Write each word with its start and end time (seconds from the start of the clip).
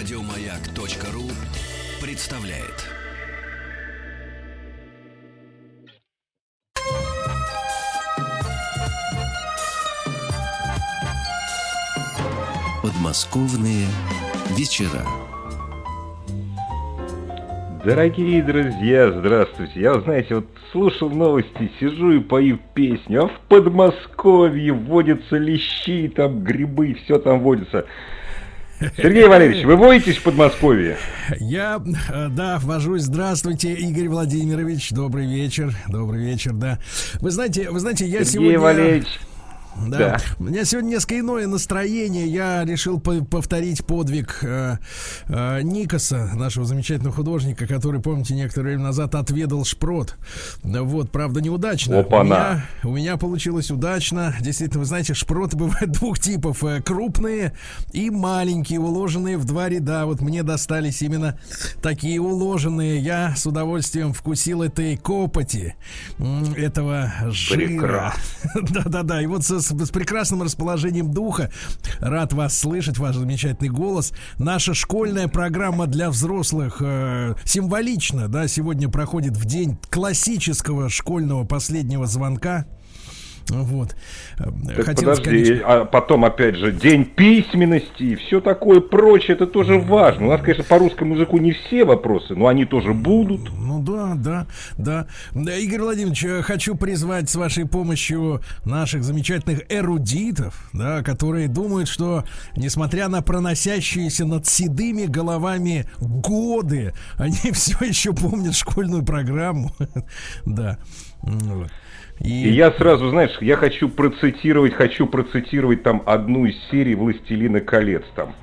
Радиомаяк.ру 0.00 1.28
представляет. 2.00 2.86
Подмосковные 12.82 13.84
вечера. 14.56 15.04
Дорогие 17.84 18.42
друзья, 18.42 19.12
здравствуйте. 19.12 19.80
Я, 19.82 20.00
знаете, 20.00 20.36
вот 20.36 20.46
слушал 20.72 21.10
новости, 21.10 21.70
сижу 21.78 22.12
и 22.12 22.20
пою 22.20 22.58
песню, 22.72 23.24
а 23.24 23.28
в 23.28 23.38
Подмосковье 23.50 24.72
водятся 24.72 25.36
лещи, 25.36 26.10
там 26.16 26.42
грибы, 26.42 26.94
все 27.04 27.18
там 27.18 27.40
водится. 27.40 27.84
Сергей 28.96 29.26
Валерьевич, 29.26 29.64
вы 29.64 29.76
водитесь 29.76 30.16
в 30.16 30.22
Подмосковье? 30.22 30.96
Я, 31.38 31.82
э, 32.10 32.28
да, 32.30 32.58
вожусь. 32.62 33.02
Здравствуйте, 33.02 33.74
Игорь 33.74 34.08
Владимирович. 34.08 34.90
Добрый 34.90 35.26
вечер. 35.26 35.74
Добрый 35.88 36.24
вечер, 36.24 36.52
да. 36.52 36.78
Вы 37.20 37.30
знаете, 37.30 37.70
вы 37.70 37.78
знаете, 37.78 38.06
я 38.06 38.24
Сергей 38.24 38.52
сегодня... 38.52 38.60
Валерьевич, 38.60 39.06
Да. 39.88 39.98
Да. 39.98 40.18
У 40.38 40.44
меня 40.44 40.64
сегодня 40.64 40.90
несколько 40.90 41.18
иное 41.20 41.46
настроение. 41.46 42.26
Я 42.26 42.64
решил 42.64 43.00
по- 43.00 43.24
повторить 43.24 43.84
подвиг 43.84 44.38
э, 44.42 44.76
э, 45.28 45.62
Никаса, 45.62 46.30
нашего 46.34 46.66
замечательного 46.66 47.14
художника, 47.14 47.66
который, 47.66 48.00
помните, 48.00 48.34
некоторое 48.34 48.64
время 48.70 48.82
назад 48.84 49.14
отведал 49.14 49.64
шпрот. 49.64 50.16
Да 50.62 50.82
Вот, 50.82 51.10
правда, 51.10 51.40
неудачно. 51.40 51.96
У 52.02 52.24
меня, 52.24 52.66
у 52.84 52.88
меня 52.94 53.16
получилось 53.16 53.70
удачно. 53.70 54.34
Действительно, 54.40 54.80
вы 54.80 54.86
знаете, 54.86 55.14
шпроты 55.14 55.56
бывают 55.56 55.92
двух 55.92 56.18
типов. 56.18 56.62
э, 56.64 56.82
Крупные 56.82 57.52
и 57.92 58.10
маленькие, 58.10 58.80
уложенные 58.80 59.38
в 59.38 59.44
два 59.44 59.68
ряда. 59.68 60.04
Вот 60.06 60.20
мне 60.20 60.42
достались 60.42 61.00
именно 61.02 61.38
такие 61.82 62.20
уложенные. 62.20 62.98
Я 63.00 63.34
с 63.36 63.46
удовольствием 63.46 64.12
вкусил 64.12 64.62
этой 64.62 64.96
копоти, 64.96 65.74
этого 66.56 67.12
жира. 67.28 68.14
Да-да-да, 68.54 69.22
и 69.22 69.26
вот 69.26 69.44
со- 69.44 69.59
с, 69.60 69.70
с 69.70 69.90
прекрасным 69.90 70.42
расположением 70.42 71.12
духа 71.12 71.50
рад 72.00 72.32
вас 72.32 72.58
слышать, 72.58 72.98
ваш 72.98 73.16
замечательный 73.16 73.68
голос. 73.68 74.12
Наша 74.38 74.74
школьная 74.74 75.28
программа 75.28 75.86
для 75.86 76.10
взрослых 76.10 76.78
э, 76.80 77.34
символично, 77.44 78.28
да, 78.28 78.48
сегодня 78.48 78.88
проходит 78.88 79.36
в 79.36 79.44
день 79.44 79.78
классического 79.90 80.88
школьного 80.88 81.44
последнего 81.44 82.06
звонка. 82.06 82.66
Вот. 83.50 83.94
Так 84.38 84.84
Хотелось, 84.86 85.18
подожди, 85.18 85.44
конечно- 85.46 85.66
а 85.66 85.84
потом 85.84 86.24
опять 86.24 86.56
же 86.56 86.72
день 86.72 87.04
письменности 87.04 88.02
и 88.02 88.14
все 88.16 88.40
такое 88.40 88.80
прочее, 88.80 89.34
это 89.36 89.46
тоже 89.46 89.78
важно. 89.78 90.26
У 90.26 90.30
нас, 90.30 90.40
конечно, 90.40 90.64
по 90.64 90.78
русскому 90.78 91.14
языку 91.14 91.38
не 91.38 91.52
все 91.52 91.84
вопросы, 91.84 92.34
но 92.34 92.46
они 92.46 92.64
тоже 92.64 92.94
будут. 92.94 93.50
Ну 93.58 93.82
да, 93.82 94.12
да, 94.14 94.46
да. 94.78 95.06
Да, 95.34 95.56
Игорь 95.56 95.80
Владимирович, 95.80 96.24
э, 96.24 96.42
хочу 96.42 96.74
призвать 96.76 97.28
с 97.28 97.34
вашей 97.34 97.66
помощью 97.66 98.40
наших 98.64 99.02
замечательных 99.04 99.62
эрудитов, 99.68 100.68
да, 100.72 101.02
которые 101.02 101.48
думают, 101.48 101.88
что, 101.88 102.24
несмотря 102.56 103.08
на 103.08 103.22
проносящиеся 103.22 104.24
над 104.24 104.46
седыми 104.46 105.06
головами 105.06 105.86
годы, 105.98 106.94
они 107.16 107.36
все 107.52 107.76
еще 107.84 108.12
помнят 108.12 108.54
школьную 108.54 109.04
программу. 109.04 109.72
Да. 110.46 110.78
Вот. 111.22 111.70
И 112.22 112.50
я 112.50 112.70
сразу, 112.72 113.08
знаешь, 113.08 113.36
я 113.40 113.56
хочу 113.56 113.88
процитировать, 113.88 114.74
хочу 114.74 115.06
процитировать 115.06 115.82
там 115.82 116.02
одну 116.04 116.44
из 116.44 116.54
серий 116.70 116.94
«Властелина 116.94 117.60
колец» 117.60 118.04
там. 118.14 118.34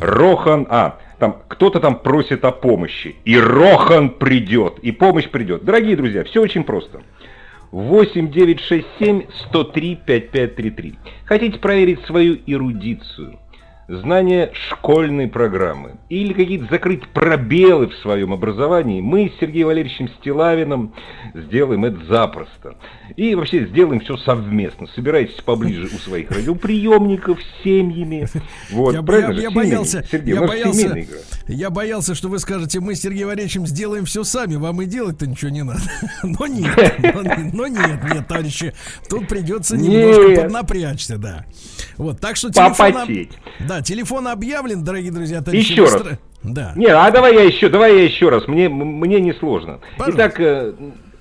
Рохан, 0.00 0.66
а, 0.70 0.98
там 1.18 1.42
кто-то 1.48 1.80
там 1.80 1.98
просит 1.98 2.44
о 2.44 2.52
помощи, 2.52 3.16
и 3.24 3.38
Рохан 3.38 4.10
придет, 4.10 4.78
и 4.80 4.92
помощь 4.92 5.28
придет. 5.28 5.64
Дорогие 5.64 5.96
друзья, 5.96 6.24
все 6.24 6.40
очень 6.40 6.62
просто. 6.62 7.02
8967 7.72 9.24
103 9.48 10.00
5533. 10.06 10.94
Хотите 11.24 11.58
проверить 11.58 12.00
свою 12.06 12.38
эрудицию? 12.46 13.38
Знание 13.88 14.50
школьной 14.52 15.28
программы 15.28 15.96
или 16.10 16.34
какие-то 16.34 16.66
закрыть 16.70 17.08
пробелы 17.08 17.88
в 17.88 17.94
своем 17.96 18.34
образовании, 18.34 19.00
мы 19.00 19.32
с 19.34 19.40
Сергеем 19.40 19.68
Валерьевичем 19.68 20.08
Стилавиным 20.20 20.92
сделаем 21.34 21.86
это 21.86 22.04
запросто. 22.04 22.76
И 23.16 23.34
вообще 23.34 23.66
сделаем 23.66 24.00
все 24.00 24.16
совместно. 24.18 24.86
Собирайтесь 24.94 25.40
поближе 25.42 25.86
у 25.94 25.98
своих 25.98 26.30
радиоприемников 26.30 27.38
с 27.40 27.62
семьями. 27.64 28.26
Вот, 28.70 28.94
я, 28.94 29.02
правильно 29.02 29.30
я- 29.30 29.34
же? 29.36 29.42
я 29.42 29.50
боялся, 29.50 30.04
Сергей, 30.10 30.34
я 30.34 30.42
боялся, 30.42 31.06
я 31.48 31.70
боялся, 31.70 32.14
что 32.14 32.28
вы 32.28 32.38
скажете, 32.38 32.80
мы 32.80 32.94
с 32.94 33.00
Сергеем 33.00 33.28
Валерьевичем 33.28 33.66
сделаем 33.66 34.04
все 34.04 34.24
сами, 34.24 34.56
вам 34.56 34.82
и 34.82 34.86
делать-то 34.86 35.26
ничего 35.26 35.50
не 35.50 35.62
надо. 35.62 35.80
Но 36.22 36.46
нет, 36.46 36.76
но, 36.98 37.22
но 37.54 37.66
нет, 37.66 38.00
нет, 38.12 38.28
товарищи, 38.28 38.74
тут 39.08 39.26
придется 39.28 39.76
немножко 39.76 40.22
Нет. 40.28 40.42
поднапрячься, 40.42 41.16
да. 41.18 41.46
Вот, 41.96 42.20
так 42.20 42.36
что 42.36 42.50
телефон, 42.50 42.92
Попотеть. 42.92 43.32
да, 43.66 43.80
телефон 43.82 44.28
объявлен, 44.28 44.84
дорогие 44.84 45.10
друзья. 45.12 45.40
товарищи, 45.40 45.72
Еще 45.72 45.84
раз. 45.84 46.02
Да. 46.42 46.72
Не, 46.76 46.86
а 46.86 47.10
давай 47.10 47.34
я 47.34 47.42
еще, 47.42 47.68
давай 47.68 47.96
я 47.96 48.04
еще 48.04 48.28
раз, 48.28 48.46
мне, 48.46 48.68
мне 48.68 49.20
не 49.20 49.32
сложно. 49.34 49.80
Пожалуйста. 49.96 50.20
Итак, 50.28 50.40
э, 50.40 50.72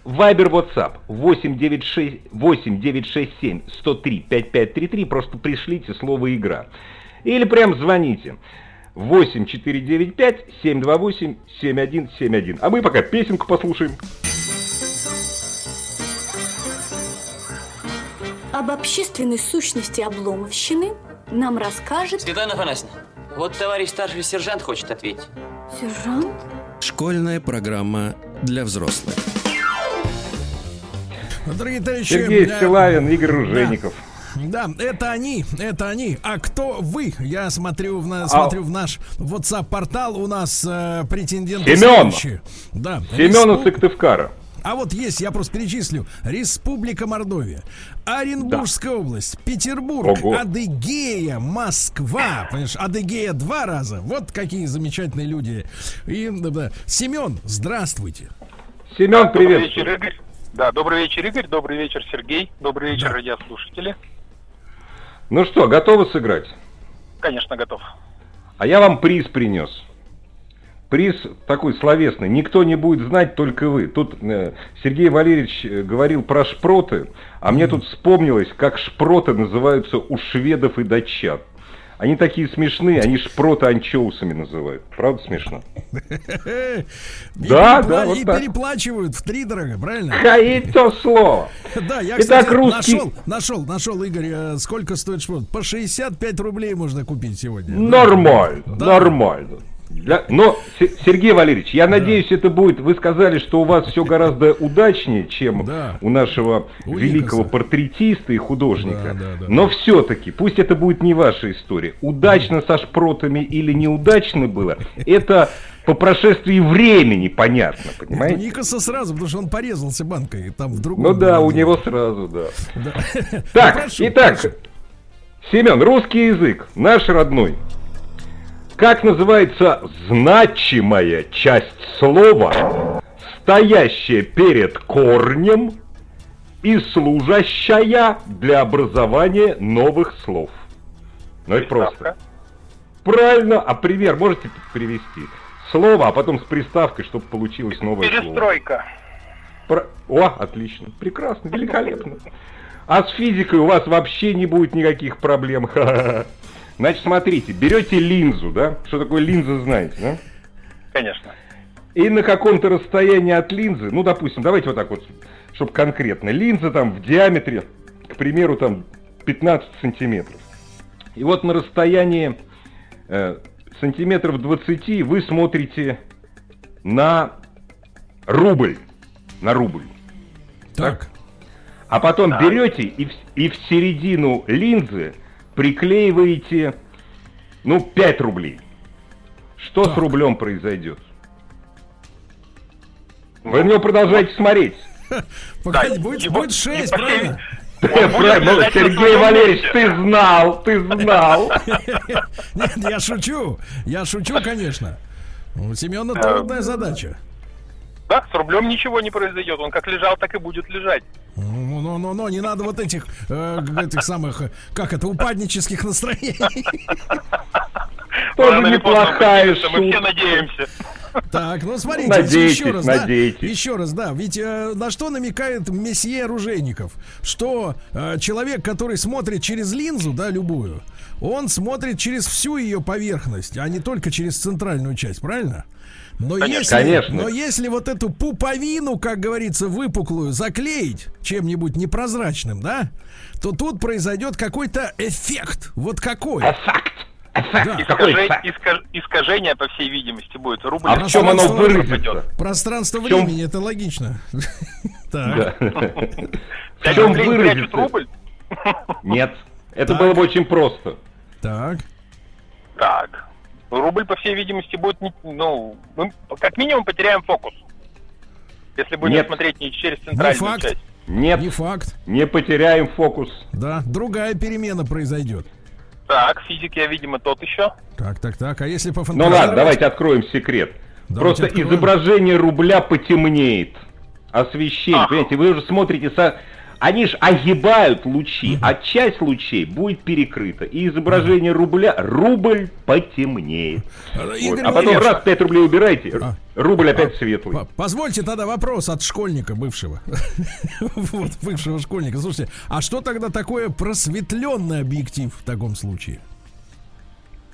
Вайбер, 0.08 0.48
WhatsApp 0.48 1.00
8967 1.10 2.30
8967 2.32 3.62
103 3.80 4.26
5533, 4.30 5.06
просто 5.06 5.38
пришлите 5.38 5.94
слово 5.94 6.34
«игра». 6.34 6.68
Или 7.26 7.44
прям 7.44 7.76
звоните 7.78 8.38
8495 8.96 10.46
728 10.64 11.36
7171. 11.60 12.60
А 12.62 12.70
мы 12.70 12.82
пока 12.82 13.02
песенку 13.02 13.48
послушаем. 13.48 13.92
Об 18.54 18.72
общественной 18.72 19.38
сущности 19.38 20.00
обломовщины 20.00 20.94
нам 21.32 21.58
расскажет 21.58 22.22
Светлана 22.22 22.54
Афанасьевна, 22.54 22.96
вот 23.36 23.58
товарищ 23.58 23.90
старший 23.90 24.24
сержант 24.24 24.62
хочет 24.62 24.90
ответить. 24.90 25.28
сержант. 25.82 26.34
Школьная 26.80 27.42
программа 27.42 28.16
для 28.42 28.64
взрослых. 28.64 29.14
Дорогие 31.56 31.82
товарищи, 31.82 32.14
Сергей 32.14 32.46
да, 32.46 32.58
Стилавин, 32.58 33.08
Игорь 33.10 33.32
Ружеников. 33.32 33.94
Да, 34.36 34.70
это 34.78 35.12
они, 35.12 35.46
это 35.58 35.90
они. 35.90 36.20
А 36.22 36.38
кто 36.40 36.78
вы? 36.82 37.14
Я 37.20 37.50
смотрю 37.50 38.00
в, 38.00 38.08
на- 38.08 38.28
смотрю 38.28 38.62
в 38.64 38.70
наш 38.70 39.00
WhatsApp-портал. 39.18 40.18
У 40.18 40.28
нас 40.28 40.64
э, 40.68 41.06
претенденты 41.10 41.76
Семен! 41.76 42.12
Да. 42.74 43.02
Семена 43.16 43.54
Респу- 43.56 43.64
Сыктывкара. 43.64 44.32
А 44.64 44.76
вот 44.76 44.92
есть, 44.94 45.22
я 45.22 45.32
просто 45.32 45.58
перечислю. 45.58 46.06
Республика 46.24 47.08
Мордовия, 47.08 47.62
Оренбургская 48.06 48.92
область, 48.94 49.40
Петербург, 49.46 50.10
Ого. 50.20 50.38
Адыгея, 50.38 51.40
Москва. 51.40 52.48
Понимаешь, 52.52 52.76
Адыгея 52.76 53.34
два 53.34 53.66
раза. 53.66 54.02
Вот 54.02 54.32
какие 54.32 54.66
замечательные 54.66 55.26
люди. 55.26 55.66
И, 56.06 56.30
да, 56.32 56.50
да. 56.50 56.72
Семен, 56.86 57.40
здравствуйте. 57.44 58.30
Семен, 58.98 59.28
Добрый 59.28 59.46
привет. 59.48 59.62
вечер, 59.62 59.90
Игорь. 59.94 60.20
Да, 60.58 60.72
добрый 60.72 61.04
вечер, 61.04 61.24
Игорь. 61.24 61.46
Добрый 61.48 61.78
вечер, 61.78 62.04
Сергей. 62.12 62.52
Добрый 62.60 62.94
вечер, 62.94 63.10
Да. 63.10 63.14
радиослушатели. 63.14 63.96
Ну 65.30 65.46
что, 65.46 65.68
готовы 65.68 66.08
сыграть? 66.08 66.48
Конечно, 67.20 67.56
готов. 67.56 67.80
А 68.58 68.66
я 68.66 68.80
вам 68.80 68.98
приз 69.00 69.28
принес. 69.28 69.70
Приз 70.90 71.16
такой 71.46 71.76
словесный. 71.76 72.28
Никто 72.28 72.64
не 72.64 72.76
будет 72.76 73.08
знать, 73.08 73.36
только 73.36 73.70
вы. 73.70 73.86
Тут 73.86 74.16
э, 74.24 74.54
Сергей 74.82 75.10
Валерьевич 75.10 75.64
э, 75.64 75.84
говорил 75.84 76.24
про 76.24 76.44
шпроты, 76.44 77.08
а 77.40 77.52
мне 77.52 77.68
тут 77.68 77.84
вспомнилось, 77.84 78.50
как 78.58 78.80
шпроты 78.80 79.34
называются 79.34 79.98
у 79.98 80.18
шведов 80.18 80.80
и 80.80 80.84
датчан. 80.84 81.40
Они 81.98 82.16
такие 82.16 82.48
смешные, 82.50 83.02
они 83.02 83.18
шпроты 83.18 83.66
анчоусами 83.66 84.34
называют. 84.34 84.84
Правда 84.96 85.22
смешно? 85.24 85.64
Да, 87.36 87.82
да, 87.82 88.06
вот 88.06 88.18
и 88.18 88.26
переплачивают 88.26 89.16
в 89.16 89.22
три 89.24 89.46
дорого, 89.46 89.78
правильно? 89.80 90.14
И 90.38 90.60
то 90.72 90.92
слово. 90.92 91.50
Да, 91.88 92.02
я, 92.02 92.18
кстати, 92.18 92.50
русский- 92.50 92.94
нашел, 92.96 93.14
нашел, 93.26 93.66
нашел, 93.66 94.04
Игорь, 94.04 94.30
э, 94.32 94.58
сколько 94.58 94.96
стоит 94.96 95.22
шпрот? 95.22 95.50
По 95.50 95.64
65 95.64 96.40
рублей 96.40 96.74
можно 96.76 97.04
купить 97.06 97.40
сегодня. 97.40 97.78
Нормально, 97.78 98.64
нормально. 98.76 99.58
Для- 99.90 100.26
Но, 100.30 100.58
Се- 100.80 100.90
Сергей 101.06 101.32
Валерьевич, 101.32 101.74
я 101.74 101.88
надеюсь, 101.88 102.28
это 102.32 102.50
будет... 102.50 102.80
Вы 102.80 102.94
сказали, 102.96 103.40
что 103.40 103.62
у 103.62 103.64
вас 103.64 103.86
все 103.88 104.04
гораздо 104.04 104.52
удачнее, 104.54 105.28
чем 105.28 105.64
Да. 105.66 105.98
у 106.02 106.10
нашего 106.10 106.68
У 106.86 106.96
великого 106.98 107.44
Никаса. 107.44 107.50
портретиста 107.52 108.34
и 108.34 108.38
художника. 108.38 109.14
Да, 109.14 109.14
да, 109.14 109.36
да, 109.42 109.46
Но 109.48 109.70
все-таки, 109.70 110.32
пусть 110.32 110.60
это 110.60 110.76
будет 110.76 111.02
не 111.02 111.14
ваша 111.14 111.52
история, 111.52 111.94
удачно 112.02 112.62
со 112.62 112.78
шпротами 112.78 113.40
или 113.40 113.72
неудачно 113.72 114.48
было, 114.48 114.78
это 115.06 115.50
по 115.86 115.94
прошествии 115.94 116.60
времени 116.60 117.30
понятно, 117.30 117.92
У 118.02 118.06
понимаете? 118.06 118.46
Никаса 118.46 118.82
сразу, 118.82 119.14
потому 119.14 119.30
что 119.30 119.38
он 119.40 119.48
порезался 119.50 120.04
банкой, 120.04 120.50
там 120.50 120.74
вдруг. 120.74 121.00
Ну 121.00 121.14
да, 121.14 121.40
у 121.40 121.50
него 121.52 121.78
сразу, 121.78 122.28
да. 122.28 122.46
Да. 122.76 122.94
Так, 123.54 123.86
Ну, 123.98 124.06
итак. 124.08 124.40
Семен, 125.50 125.82
русский 125.82 126.26
язык, 126.28 126.68
наш 126.76 127.08
родной. 127.08 127.56
Как 128.78 129.04
называется 129.04 129.82
значимая 130.08 131.24
часть 131.32 131.74
слова, 131.98 133.02
стоящая 133.42 134.22
перед 134.22 134.78
корнем 134.78 135.74
и 136.62 136.78
служащая 136.80 138.20
для 138.28 138.62
образования 138.62 139.58
новых 139.60 140.14
слов? 140.24 140.52
Ну 141.48 141.56
это 141.56 141.68
просто. 141.68 142.18
Правильно, 143.04 143.60
а 143.60 143.74
пример 143.74 144.16
можете 144.16 144.52
привести? 144.74 145.22
Слово, 145.72 146.10
а 146.10 146.12
потом 146.12 146.40
с 146.40 146.44
приставкой, 146.44 147.04
чтобы 147.06 147.26
получилось 147.26 147.82
новое 147.82 148.08
слово. 148.10 148.22
Перестройка. 148.22 148.86
Про- 149.68 149.88
О, 150.08 150.26
отлично, 150.38 150.90
прекрасно, 151.00 151.50
великолепно. 151.50 152.18
А 152.86 153.04
с 153.04 153.10
физикой 153.14 153.58
у 153.58 153.66
вас 153.66 153.88
вообще 153.88 154.36
не 154.36 154.46
будет 154.46 154.76
никаких 154.76 155.18
проблем. 155.18 155.68
Значит, 156.78 157.02
смотрите, 157.02 157.54
берете 157.54 158.00
линзу, 158.00 158.52
да? 158.52 158.78
Что 158.86 159.00
такое 159.00 159.22
линза, 159.22 159.62
знаете, 159.62 159.96
да? 160.00 160.18
Конечно. 160.94 161.32
И 161.96 162.10
на 162.10 162.22
каком-то 162.22 162.70
расстоянии 162.70 163.34
от 163.34 163.52
линзы, 163.52 163.90
ну, 163.92 164.04
допустим, 164.04 164.44
давайте 164.44 164.68
вот 164.68 164.76
так 164.76 164.90
вот, 164.92 165.04
чтобы 165.54 165.72
конкретно. 165.72 166.30
Линза 166.30 166.70
там 166.70 166.92
в 166.92 167.02
диаметре, 167.02 167.64
к 168.08 168.16
примеру, 168.16 168.56
там 168.56 168.86
15 169.26 169.68
сантиметров. 169.82 170.40
И 171.16 171.24
вот 171.24 171.44
на 171.44 171.54
расстоянии 171.54 172.38
э, 173.08 173.38
сантиметров 173.82 174.40
20 174.40 175.02
вы 175.02 175.24
смотрите 175.24 176.00
на 176.84 177.32
рубль. 178.28 178.78
На 179.42 179.54
рубль. 179.54 179.84
Так. 180.76 181.10
А 181.90 182.00
потом 182.00 182.38
берете 182.38 182.84
и 182.84 183.06
в, 183.06 183.12
и 183.36 183.50
в 183.50 183.56
середину 183.68 184.44
линзы 184.46 185.16
приклеиваете, 185.58 186.76
ну, 187.64 187.82
5 187.82 188.22
рублей. 188.22 188.60
Что 189.58 189.86
с 189.86 189.88
Так. 189.88 189.98
рублем 189.98 190.36
произойдет? 190.36 191.00
Вы 193.44 193.64
на 193.64 193.70
него 193.70 193.80
продолжаете 193.80 194.34
смотреть. 194.36 194.76
Погоди, 195.64 195.96
Да, 195.96 196.00
будет, 196.02 196.22
его- 196.22 196.36
будет 196.42 196.54
6, 196.54 196.88
и 196.88 196.92
по 196.92 196.98
всей- 196.98 197.08
правильно? 197.08 197.40
На 197.82 198.72
Сергей 198.72 199.18
Валерьевич, 199.18 199.62
ты 199.74 199.88
знал, 199.96 200.64
ты 200.64 200.80
знал. 200.80 201.52
Нет, 202.56 202.72
я 202.78 203.00
шучу. 203.00 203.60
Я 203.86 204.06
шучу, 204.06 204.40
конечно. 204.44 204.98
У 205.56 205.74
Семена 205.74 206.14
трудная 206.14 206.62
задача. 206.62 207.18
Да, 208.10 208.26
с 208.32 208.34
рублем 208.34 208.70
ничего 208.70 209.02
не 209.02 209.12
произойдет. 209.12 209.60
Он 209.60 209.70
как 209.70 209.86
лежал, 209.88 210.16
так 210.18 210.34
и 210.34 210.38
будет 210.38 210.70
лежать. 210.70 211.04
Ну, 211.36 211.82
ну, 211.82 211.98
ну, 211.98 212.14
ну, 212.14 212.28
не 212.30 212.42
надо 212.42 212.64
вот 212.64 212.80
этих, 212.80 213.06
э, 213.30 213.60
этих 213.84 214.02
самых, 214.04 214.42
как 214.74 214.94
это, 214.94 215.08
упаднических 215.08 215.84
настроений. 215.84 216.38
Тоже 218.36 218.62
неплохая 218.72 219.44
придется, 219.44 219.70
Мы 219.70 219.80
все 219.80 219.92
шутка. 219.94 220.02
надеемся. 220.02 220.68
Так, 221.32 221.64
ну 221.64 221.78
смотрите, 221.80 222.10
Надейтесь, 222.10 222.60
еще 222.60 222.72
раз, 222.72 222.86
надейтесь. 222.86 223.40
да, 223.42 223.48
еще 223.48 223.76
раз, 223.76 223.94
да, 223.94 224.12
ведь 224.14 224.38
э, 224.38 224.74
на 224.76 224.92
что 224.92 225.10
намекает 225.10 225.68
месье 225.70 226.26
Оружейников, 226.26 226.94
что 227.24 227.76
э, 227.94 228.18
человек, 228.20 228.64
который 228.64 228.98
смотрит 228.98 229.42
через 229.42 229.74
линзу, 229.74 230.14
да, 230.14 230.30
любую, 230.30 230.82
он 231.20 231.50
смотрит 231.50 231.98
через 231.98 232.28
всю 232.28 232.58
ее 232.58 232.82
поверхность, 232.82 233.58
а 233.58 233.68
не 233.68 233.80
только 233.80 234.12
через 234.12 234.38
центральную 234.38 234.96
часть, 234.96 235.22
правильно? 235.22 235.66
Но 236.20 236.36
Конечно. 236.40 236.58
если, 236.60 236.76
Конечно. 236.76 237.16
но 237.16 237.28
если 237.30 237.68
вот 237.68 237.88
эту 237.88 238.10
пуповину, 238.10 238.98
как 238.98 239.20
говорится, 239.20 239.68
выпуклую 239.68 240.32
заклеить 240.32 241.08
чем-нибудь 241.22 241.76
непрозрачным, 241.76 242.60
да, 242.62 242.90
то 243.42 243.52
тут 243.52 243.80
произойдет 243.80 244.36
какой-то 244.36 244.94
эффект. 244.98 245.72
Вот 245.76 246.00
какой? 246.02 246.44
Эффект. 246.44 246.94
Да. 247.54 247.76
И 247.80 247.84
какой 247.84 248.14
Искажи- 248.14 248.26
эффект? 248.28 248.46
искаж- 248.46 248.84
Искажение, 248.94 249.56
по 249.56 249.68
всей 249.68 249.90
видимости, 249.92 250.38
будет. 250.38 250.66
Рубль 250.66 250.90
А 250.90 250.96
в 250.96 251.08
чем 251.08 251.30
оно 251.30 251.48
выразится? 251.50 252.24
Пространство 252.36 253.00
чем- 253.08 253.26
времени, 253.26 253.44
это 253.46 253.60
логично. 253.60 254.20
Так. 255.12 255.58
В 256.82 256.94
чем 256.96 257.14
выразится? 257.14 257.88
Нет, 259.04 259.36
это 259.72 259.94
было 259.96 260.14
бы 260.14 260.22
очень 260.24 260.44
просто. 260.46 260.98
Так. 261.42 261.78
Так. 262.78 263.27
Рубль, 263.70 264.06
по 264.06 264.16
всей 264.16 264.34
видимости, 264.36 264.76
будет, 264.76 265.00
не- 265.02 265.14
ну, 265.24 265.76
мы 265.96 266.12
как 266.40 266.58
минимум 266.58 266.84
потеряем 266.86 267.22
фокус. 267.24 267.54
Если 268.78 268.96
будем 268.96 269.16
Нет. 269.16 269.28
смотреть 269.28 269.60
не 269.60 269.72
через 269.72 269.98
центральную 270.00 270.36
факт. 270.52 270.62
часть. 270.62 270.78
Нет, 271.08 271.40
Не 271.42 271.50
факт. 271.50 271.96
не 272.06 272.28
потеряем 272.28 272.88
фокус. 272.90 273.30
Да, 273.54 273.82
другая 273.86 274.34
перемена 274.36 274.86
произойдет. 274.86 275.46
Так, 276.08 276.42
физик 276.44 276.76
я, 276.78 276.88
видимо, 276.88 277.20
тот 277.20 277.42
еще. 277.42 277.74
Так, 277.98 278.20
так, 278.20 278.38
так. 278.38 278.62
А 278.62 278.68
если 278.68 278.90
Ну 278.90 278.96
пофантазировать? 278.96 279.40
ладно, 279.40 279.56
давайте 279.56 279.86
откроем 279.86 280.24
секрет. 280.24 280.72
Давайте 281.10 281.20
Просто 281.42 281.46
откроем. 281.48 281.68
изображение 281.70 282.36
рубля 282.38 282.82
потемнеет. 282.82 283.76
Освещение, 284.32 285.00
Ага. 285.02 285.10
понимаете, 285.10 285.36
вы 285.38 285.50
уже 285.52 285.62
смотрите 285.64 286.12
со... 286.12 286.38
Они 286.80 287.08
же 287.08 287.18
огибают 287.18 288.06
лучи, 288.06 288.60
а 288.62 288.76
часть 288.76 289.20
лучей 289.20 289.66
будет 289.66 290.00
перекрыта. 290.02 290.64
И 290.66 290.88
изображение 290.88 291.52
рубля, 291.52 291.96
рубль 291.98 292.70
потемнеет. 292.86 293.84
А, 294.16 294.26
Вот. 294.28 294.60
А 294.64 294.72
потом 294.72 294.98
раз 295.00 295.24
5 295.24 295.42
рублей 295.42 295.62
убираете, 295.64 296.18
А. 296.22 296.36
рубль 296.56 296.90
опять 296.92 297.16
светлый. 297.16 297.54
по- 297.56 297.66
Позвольте 297.76 298.22
тогда 298.22 298.46
вопрос 298.46 298.90
от 298.90 299.02
школьника 299.02 299.56
бывшего. 299.56 300.02
Вот, 300.96 301.32
бывшего 301.42 301.80
школьника. 301.80 302.20
Слушайте, 302.20 302.52
а 302.68 302.82
что 302.82 303.02
тогда 303.02 303.30
такое 303.30 303.70
просветленный 303.70 304.82
объектив 304.82 305.34
в 305.36 305.44
таком 305.44 305.76
случае? 305.76 306.20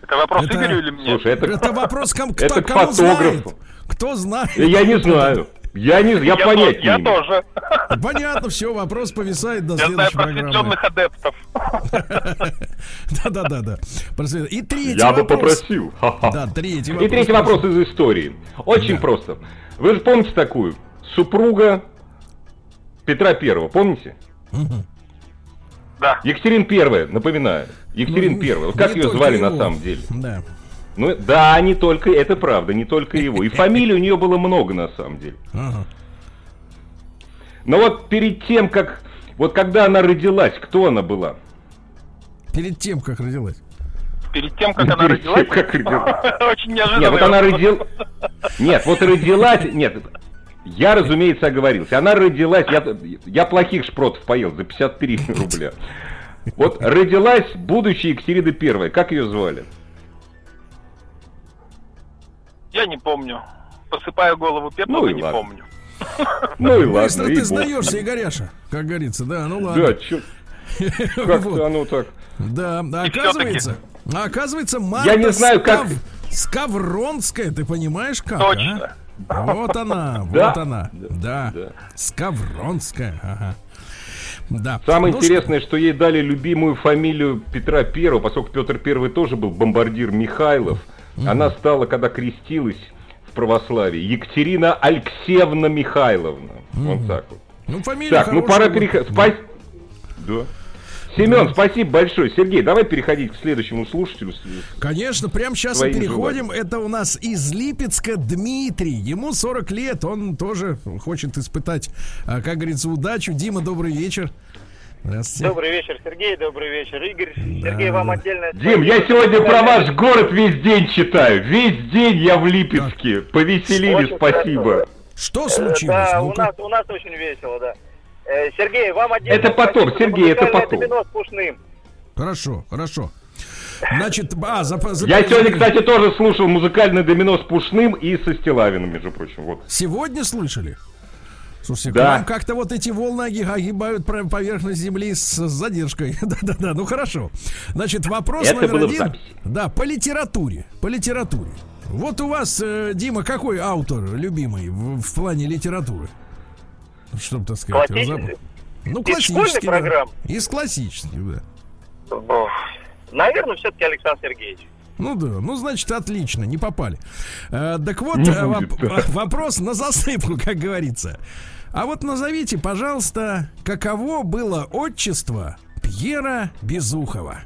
Это 0.01 0.17
вопрос 0.17 0.45
Это- 0.45 0.55
Игорю 0.57 0.79
или 0.79 0.89
мне? 0.91 1.09
Слушай, 1.11 1.31
это... 1.33 1.45
Это 1.45 1.71
вопрос 1.71 2.13
ком- 2.13 2.31
Это 2.37 2.61
кому 2.61 2.91
знает. 2.91 3.17
фотографу. 3.17 3.57
Кто 3.87 4.15
знает? 4.15 4.49
Я 4.57 4.83
не 4.83 4.99
знаю. 5.01 5.47
Я 5.75 6.01
не 6.03 6.13
я, 6.13 6.19
я, 6.23 6.37
понять 6.37 6.79
то- 6.79 6.85
я 6.85 6.97
не 6.97 7.03
имею. 7.03 7.17
тоже. 7.17 7.43
Понятно, 8.01 8.49
все, 8.49 8.73
вопрос 8.73 9.11
повисает 9.11 9.65
до 9.65 9.73
Я 9.75 9.87
знаю 9.89 10.09
следующей 10.11 10.15
программы. 10.17 10.75
просветленных 10.75 10.83
адептов. 10.83 11.35
Да-да-да-да. 13.23 13.77
Просвет- 14.15 14.47
И 14.49 14.61
третий 14.61 14.99
Я 14.99 15.13
бы 15.13 15.25
попросил. 15.25 15.93
Да, 16.01 16.47
третий 16.47 16.91
И 16.91 16.93
вопрос. 16.93 17.09
третий 17.09 17.31
вопрос 17.31 17.63
из 17.65 17.77
истории. 17.89 18.35
Очень 18.65 18.95
Да. 18.95 19.01
просто. 19.01 19.37
Вы 19.79 19.95
же 19.95 20.01
помните 20.01 20.31
такую? 20.31 20.75
Супруга 21.15 21.83
Петра 23.05 23.33
Первого, 23.33 23.67
помните? 23.67 24.15
Да. 25.99 26.19
Екатерин 26.23 26.65
Первая, 26.65 27.07
напоминаю. 27.07 27.67
Екатерин 27.95 28.33
Ну, 28.33 28.39
Первая. 28.39 28.65
Вот 28.67 28.77
как 28.77 28.95
ее 28.95 29.09
звали 29.09 29.37
на 29.37 29.56
самом 29.57 29.80
деле? 29.80 30.01
Да. 30.09 30.42
Ну 30.95 31.16
да, 31.16 31.59
не 31.62 31.76
только, 31.76 32.12
это 32.12 32.35
правда, 32.35 32.73
не 32.73 32.85
только 32.85 33.18
его. 33.18 33.44
И 33.44 33.50
фамилий 33.50 33.94
у 33.94 33.97
нее 33.97 34.18
было 34.18 34.38
много 34.38 34.73
на 34.73 34.90
самом 34.90 35.18
деле. 35.18 35.35
Ага. 35.54 35.85
Но 37.66 37.78
вот 37.78 38.09
перед 38.09 38.45
тем, 38.45 38.69
как... 38.69 39.02
Вот 39.38 39.54
когда 39.54 39.85
она 39.85 40.02
родилась, 40.02 40.54
кто 40.62 40.88
она 40.88 41.02
была? 41.02 41.35
Перед 42.54 42.78
тем, 42.78 43.02
как 43.02 43.19
родилась. 43.19 43.56
Перед 44.31 44.56
тем, 44.57 44.73
как 44.73 44.85
она 44.85 45.07
Перед 45.07 45.23
тем, 45.23 45.33
родилась. 45.33 45.47
как 45.50 45.73
родилась. 45.73 46.26
Очень 46.52 46.73
неожиданно. 46.73 47.02
Нет, 47.02 47.12
вот 47.12 47.21
она 47.21 47.42
родилась... 47.42 47.88
Нет, 48.59 48.85
вот 48.85 49.02
родилась... 49.02 49.73
Нет, 49.73 50.04
я, 50.66 50.95
разумеется, 50.95 51.47
оговорился. 51.47 51.97
Она 51.97 52.14
родилась... 52.14 52.66
Я, 52.69 52.83
я 53.26 53.45
плохих 53.45 53.85
шпротов 53.85 54.23
поел 54.23 54.54
за 54.56 54.64
53 54.64 55.19
рубля. 55.30 55.71
Вот 56.57 56.81
родилась 56.81 57.52
будущая 57.56 58.12
Екатерина 58.12 58.52
Первая. 58.52 58.90
Как 58.90 59.12
ее 59.12 59.28
звали? 59.28 59.64
Я 62.73 62.85
не 62.85 62.97
помню. 62.97 63.42
Посыпаю 63.89 64.37
голову 64.37 64.71
пеплом 64.71 65.01
Ну 65.01 65.07
и 65.07 65.11
и 65.11 65.15
не 65.15 65.23
ладно. 65.23 65.39
помню. 65.39 65.63
Ну 66.59 66.81
и 66.81 66.85
ладно, 66.85 67.01
Быстро 67.03 67.25
ты 67.27 67.45
сдаешься, 67.45 67.99
Игоряша, 68.01 68.49
как 68.69 68.85
говорится. 68.87 69.23
Да, 69.25 69.47
ну 69.47 69.59
ладно. 69.59 69.87
Да, 69.87 69.94
чё, 69.94 70.19
Вот. 71.18 71.25
как-то 71.27 71.65
оно 71.68 71.85
так... 71.85 72.07
Да, 72.39 72.80
а 72.80 73.06
И 73.06 73.09
оказывается, 73.09 73.77
а 74.13 74.23
оказывается, 74.25 74.80
Марта 74.80 75.09
Я 75.11 75.15
не 75.18 75.31
знаю, 75.31 75.61
как- 75.61 75.85
Скав- 75.87 75.94
Скавронская, 76.31 77.51
ты 77.51 77.63
понимаешь 77.63 78.21
как? 78.23 78.42
а? 78.42 78.44
Точно. 78.44 78.94
Вот 79.30 79.77
она, 79.77 80.23
вот 80.25 80.57
она. 80.57 80.89
Да. 80.92 81.51
да. 81.53 81.69
Скавронская, 81.95 83.19
ага. 83.21 83.56
Да. 84.49 84.81
Самое 84.85 85.13
Ну, 85.13 85.19
интересное, 85.19 85.61
что 85.61 85.77
ей 85.77 85.94
дали 85.94 86.19
любимую 86.21 86.75
фамилию 86.75 87.42
Петра 87.53 87.83
Первого, 87.83 88.19
поскольку 88.19 88.49
Петр 88.49 88.77
Первый 88.80 89.09
тоже 89.11 89.35
был 89.35 89.51
бомбардир 89.51 90.09
Михайлов. 90.11 90.80
Она 91.25 91.51
стала, 91.51 91.85
когда 91.85 92.09
крестилась 92.09 92.77
в 93.27 93.31
православии, 93.31 93.99
Екатерина 94.01 94.73
Алексеевна 94.73 95.67
Михайловна. 95.67 96.51
Вот 96.73 97.07
так 97.07 97.25
вот. 97.29 97.39
Ну, 97.67 97.81
фамилия 97.81 98.11
Так, 98.11 98.31
ну 98.31 98.41
пора 98.41 98.69
переходить. 98.69 99.09
Спа- 99.09 99.35
Да. 100.27 100.45
Семен, 101.15 101.53
спасибо 101.53 101.91
большое. 101.91 102.31
Сергей, 102.35 102.63
давай 102.63 102.83
переходить 102.85 103.33
к 103.33 103.35
следующему 103.35 103.85
слушателю. 103.85 104.33
Конечно, 104.79 105.29
прямо 105.29 105.55
сейчас 105.55 105.79
мы 105.79 105.93
переходим. 105.93 106.49
Это 106.49 106.79
у 106.79 106.87
нас 106.87 107.17
из 107.21 107.53
Липецка 107.53 108.17
Дмитрий. 108.17 108.93
Ему 108.95 109.31
40 109.33 109.69
лет, 109.69 110.03
он 110.05 110.35
тоже 110.35 110.79
хочет 111.01 111.37
испытать, 111.37 111.91
а, 112.25 112.41
как 112.41 112.55
говорится, 112.57 112.89
удачу. 112.89 113.31
Дима, 113.33 113.61
добрый 113.61 113.93
вечер. 113.93 114.31
Здравствуйте. 115.04 115.50
Добрый 115.50 115.72
вечер, 115.72 116.00
Сергей, 116.04 116.38
добрый 116.38 116.69
вечер, 116.69 117.04
Игорь. 117.04 117.33
Да, 117.36 117.69
Сергей, 117.72 117.88
да, 117.88 117.94
вам 117.94 118.07
да. 118.07 118.14
отдельное 118.14 118.54
Дим, 118.54 118.81
я 118.83 119.06
сегодня 119.06 119.42
про 119.42 119.62
ваш 119.62 119.90
город 119.92 120.31
весь 120.31 120.62
день 120.62 120.88
читаю. 120.90 121.44
Весь 121.44 121.92
день 121.92 122.18
я 122.19 122.38
в 122.38 122.45
Липецке. 122.48 123.22
Повеселили, 123.22 123.94
Очень 123.95 124.16
спасибо. 124.16 124.64
хорошо. 124.64 124.90
Что 125.16 125.45
Э, 125.45 125.50
случилось? 125.50 126.10
Да, 126.12 126.22
у 126.22 126.28
Ну-ка. 126.30 126.42
нас, 126.45 126.56
у 126.57 126.69
нас 126.69 126.86
очень 126.90 127.16
весело, 127.16 127.60
да. 127.60 127.74
Э, 128.26 128.50
Сергей, 128.57 128.92
вам 128.94 129.12
отдельное 129.12 129.38
Это 129.40 129.52
потом, 129.52 129.90
спасибо 129.90 130.12
Сергей, 130.18 130.31
это 130.31 130.45
потом. 130.48 130.80
домино 130.80 131.04
с 131.04 131.07
Пушным. 131.07 131.57
Хорошо, 132.16 132.66
хорошо. 132.69 133.12
Значит, 133.98 134.33
а, 134.42 134.64
за, 134.64 134.78
за- 134.78 135.07
Я 135.07 135.22
сегодня, 135.24 135.52
кстати, 135.52 135.81
тоже 135.81 136.14
слушал 136.16 136.48
музыкальный 136.48 137.04
домино 137.04 137.38
с 137.38 137.42
Пушным 137.42 137.94
и 137.94 138.18
со 138.24 138.33
Стилавиным, 138.36 138.94
между 138.94 139.12
прочим. 139.12 139.44
Вот. 139.44 139.64
Сегодня 139.68 140.24
слышали? 140.24 140.78
Слушайте, 141.63 141.91
к 141.91 141.93
Да. 141.93 142.11
вам 142.17 142.25
как-то 142.25 142.55
вот 142.55 142.71
эти 142.71 142.89
волны 142.89 143.23
оги- 143.23 143.43
огибают 143.43 144.05
поверхность 144.05 144.79
Земли 144.81 145.13
с 145.13 145.47
задержкой. 145.47 146.17
Да-да-да, 146.21 146.73
ну 146.73 146.85
хорошо. 146.85 147.31
Значит, 147.69 148.05
вопрос 148.05 148.47
Это 148.47 148.67
номер 148.67 148.83
один. 148.85 149.15
Да, 149.45 149.69
по 149.69 149.83
литературе. 149.83 150.65
По 150.81 150.87
литературе. 150.87 151.51
Вот 151.89 152.19
у 152.21 152.27
вас, 152.27 152.61
э, 152.63 152.91
Дима, 152.95 153.23
какой 153.23 153.59
автор 153.59 154.03
любимый 154.15 154.69
в, 154.69 155.01
в 155.01 155.13
плане 155.15 155.47
литературы? 155.47 156.07
Чтоб, 157.19 157.45
так 157.45 157.57
сказать, 157.57 157.87
Классический? 157.87 158.11
разобрать. 158.13 158.37
Ну, 158.85 159.01
Из 159.01 159.19
школьной 159.19 159.43
классический. 159.61 159.67
да. 159.89 160.03
Из 160.33 160.47
классических, 160.47 161.33
да. 161.33 161.43
Ох, 162.09 162.49
Наверное, 163.11 163.55
все-таки 163.55 163.83
Александр 163.85 164.19
Сергеевич. 164.23 164.67
Ну 164.97 165.15
да, 165.15 165.27
ну 165.39 165.55
значит 165.55 165.91
отлично, 165.91 166.43
не 166.43 166.57
попали. 166.57 166.97
Э, 167.49 167.77
так 167.83 168.01
вот, 168.01 168.17
Не 168.17 168.29
э, 168.31 168.45
будет, 168.47 168.71
воп- 168.71 168.87
да. 168.87 169.03
вопрос 169.09 169.59
на 169.59 169.73
засыпку, 169.73 170.37
как 170.37 170.57
говорится. 170.57 171.19
А 171.73 171.87
вот 171.87 172.03
назовите, 172.03 172.59
пожалуйста, 172.59 173.49
каково 173.63 174.21
было 174.21 174.68
отчество 174.71 175.57
Пьера 175.81 176.51
Безухова? 176.61 177.39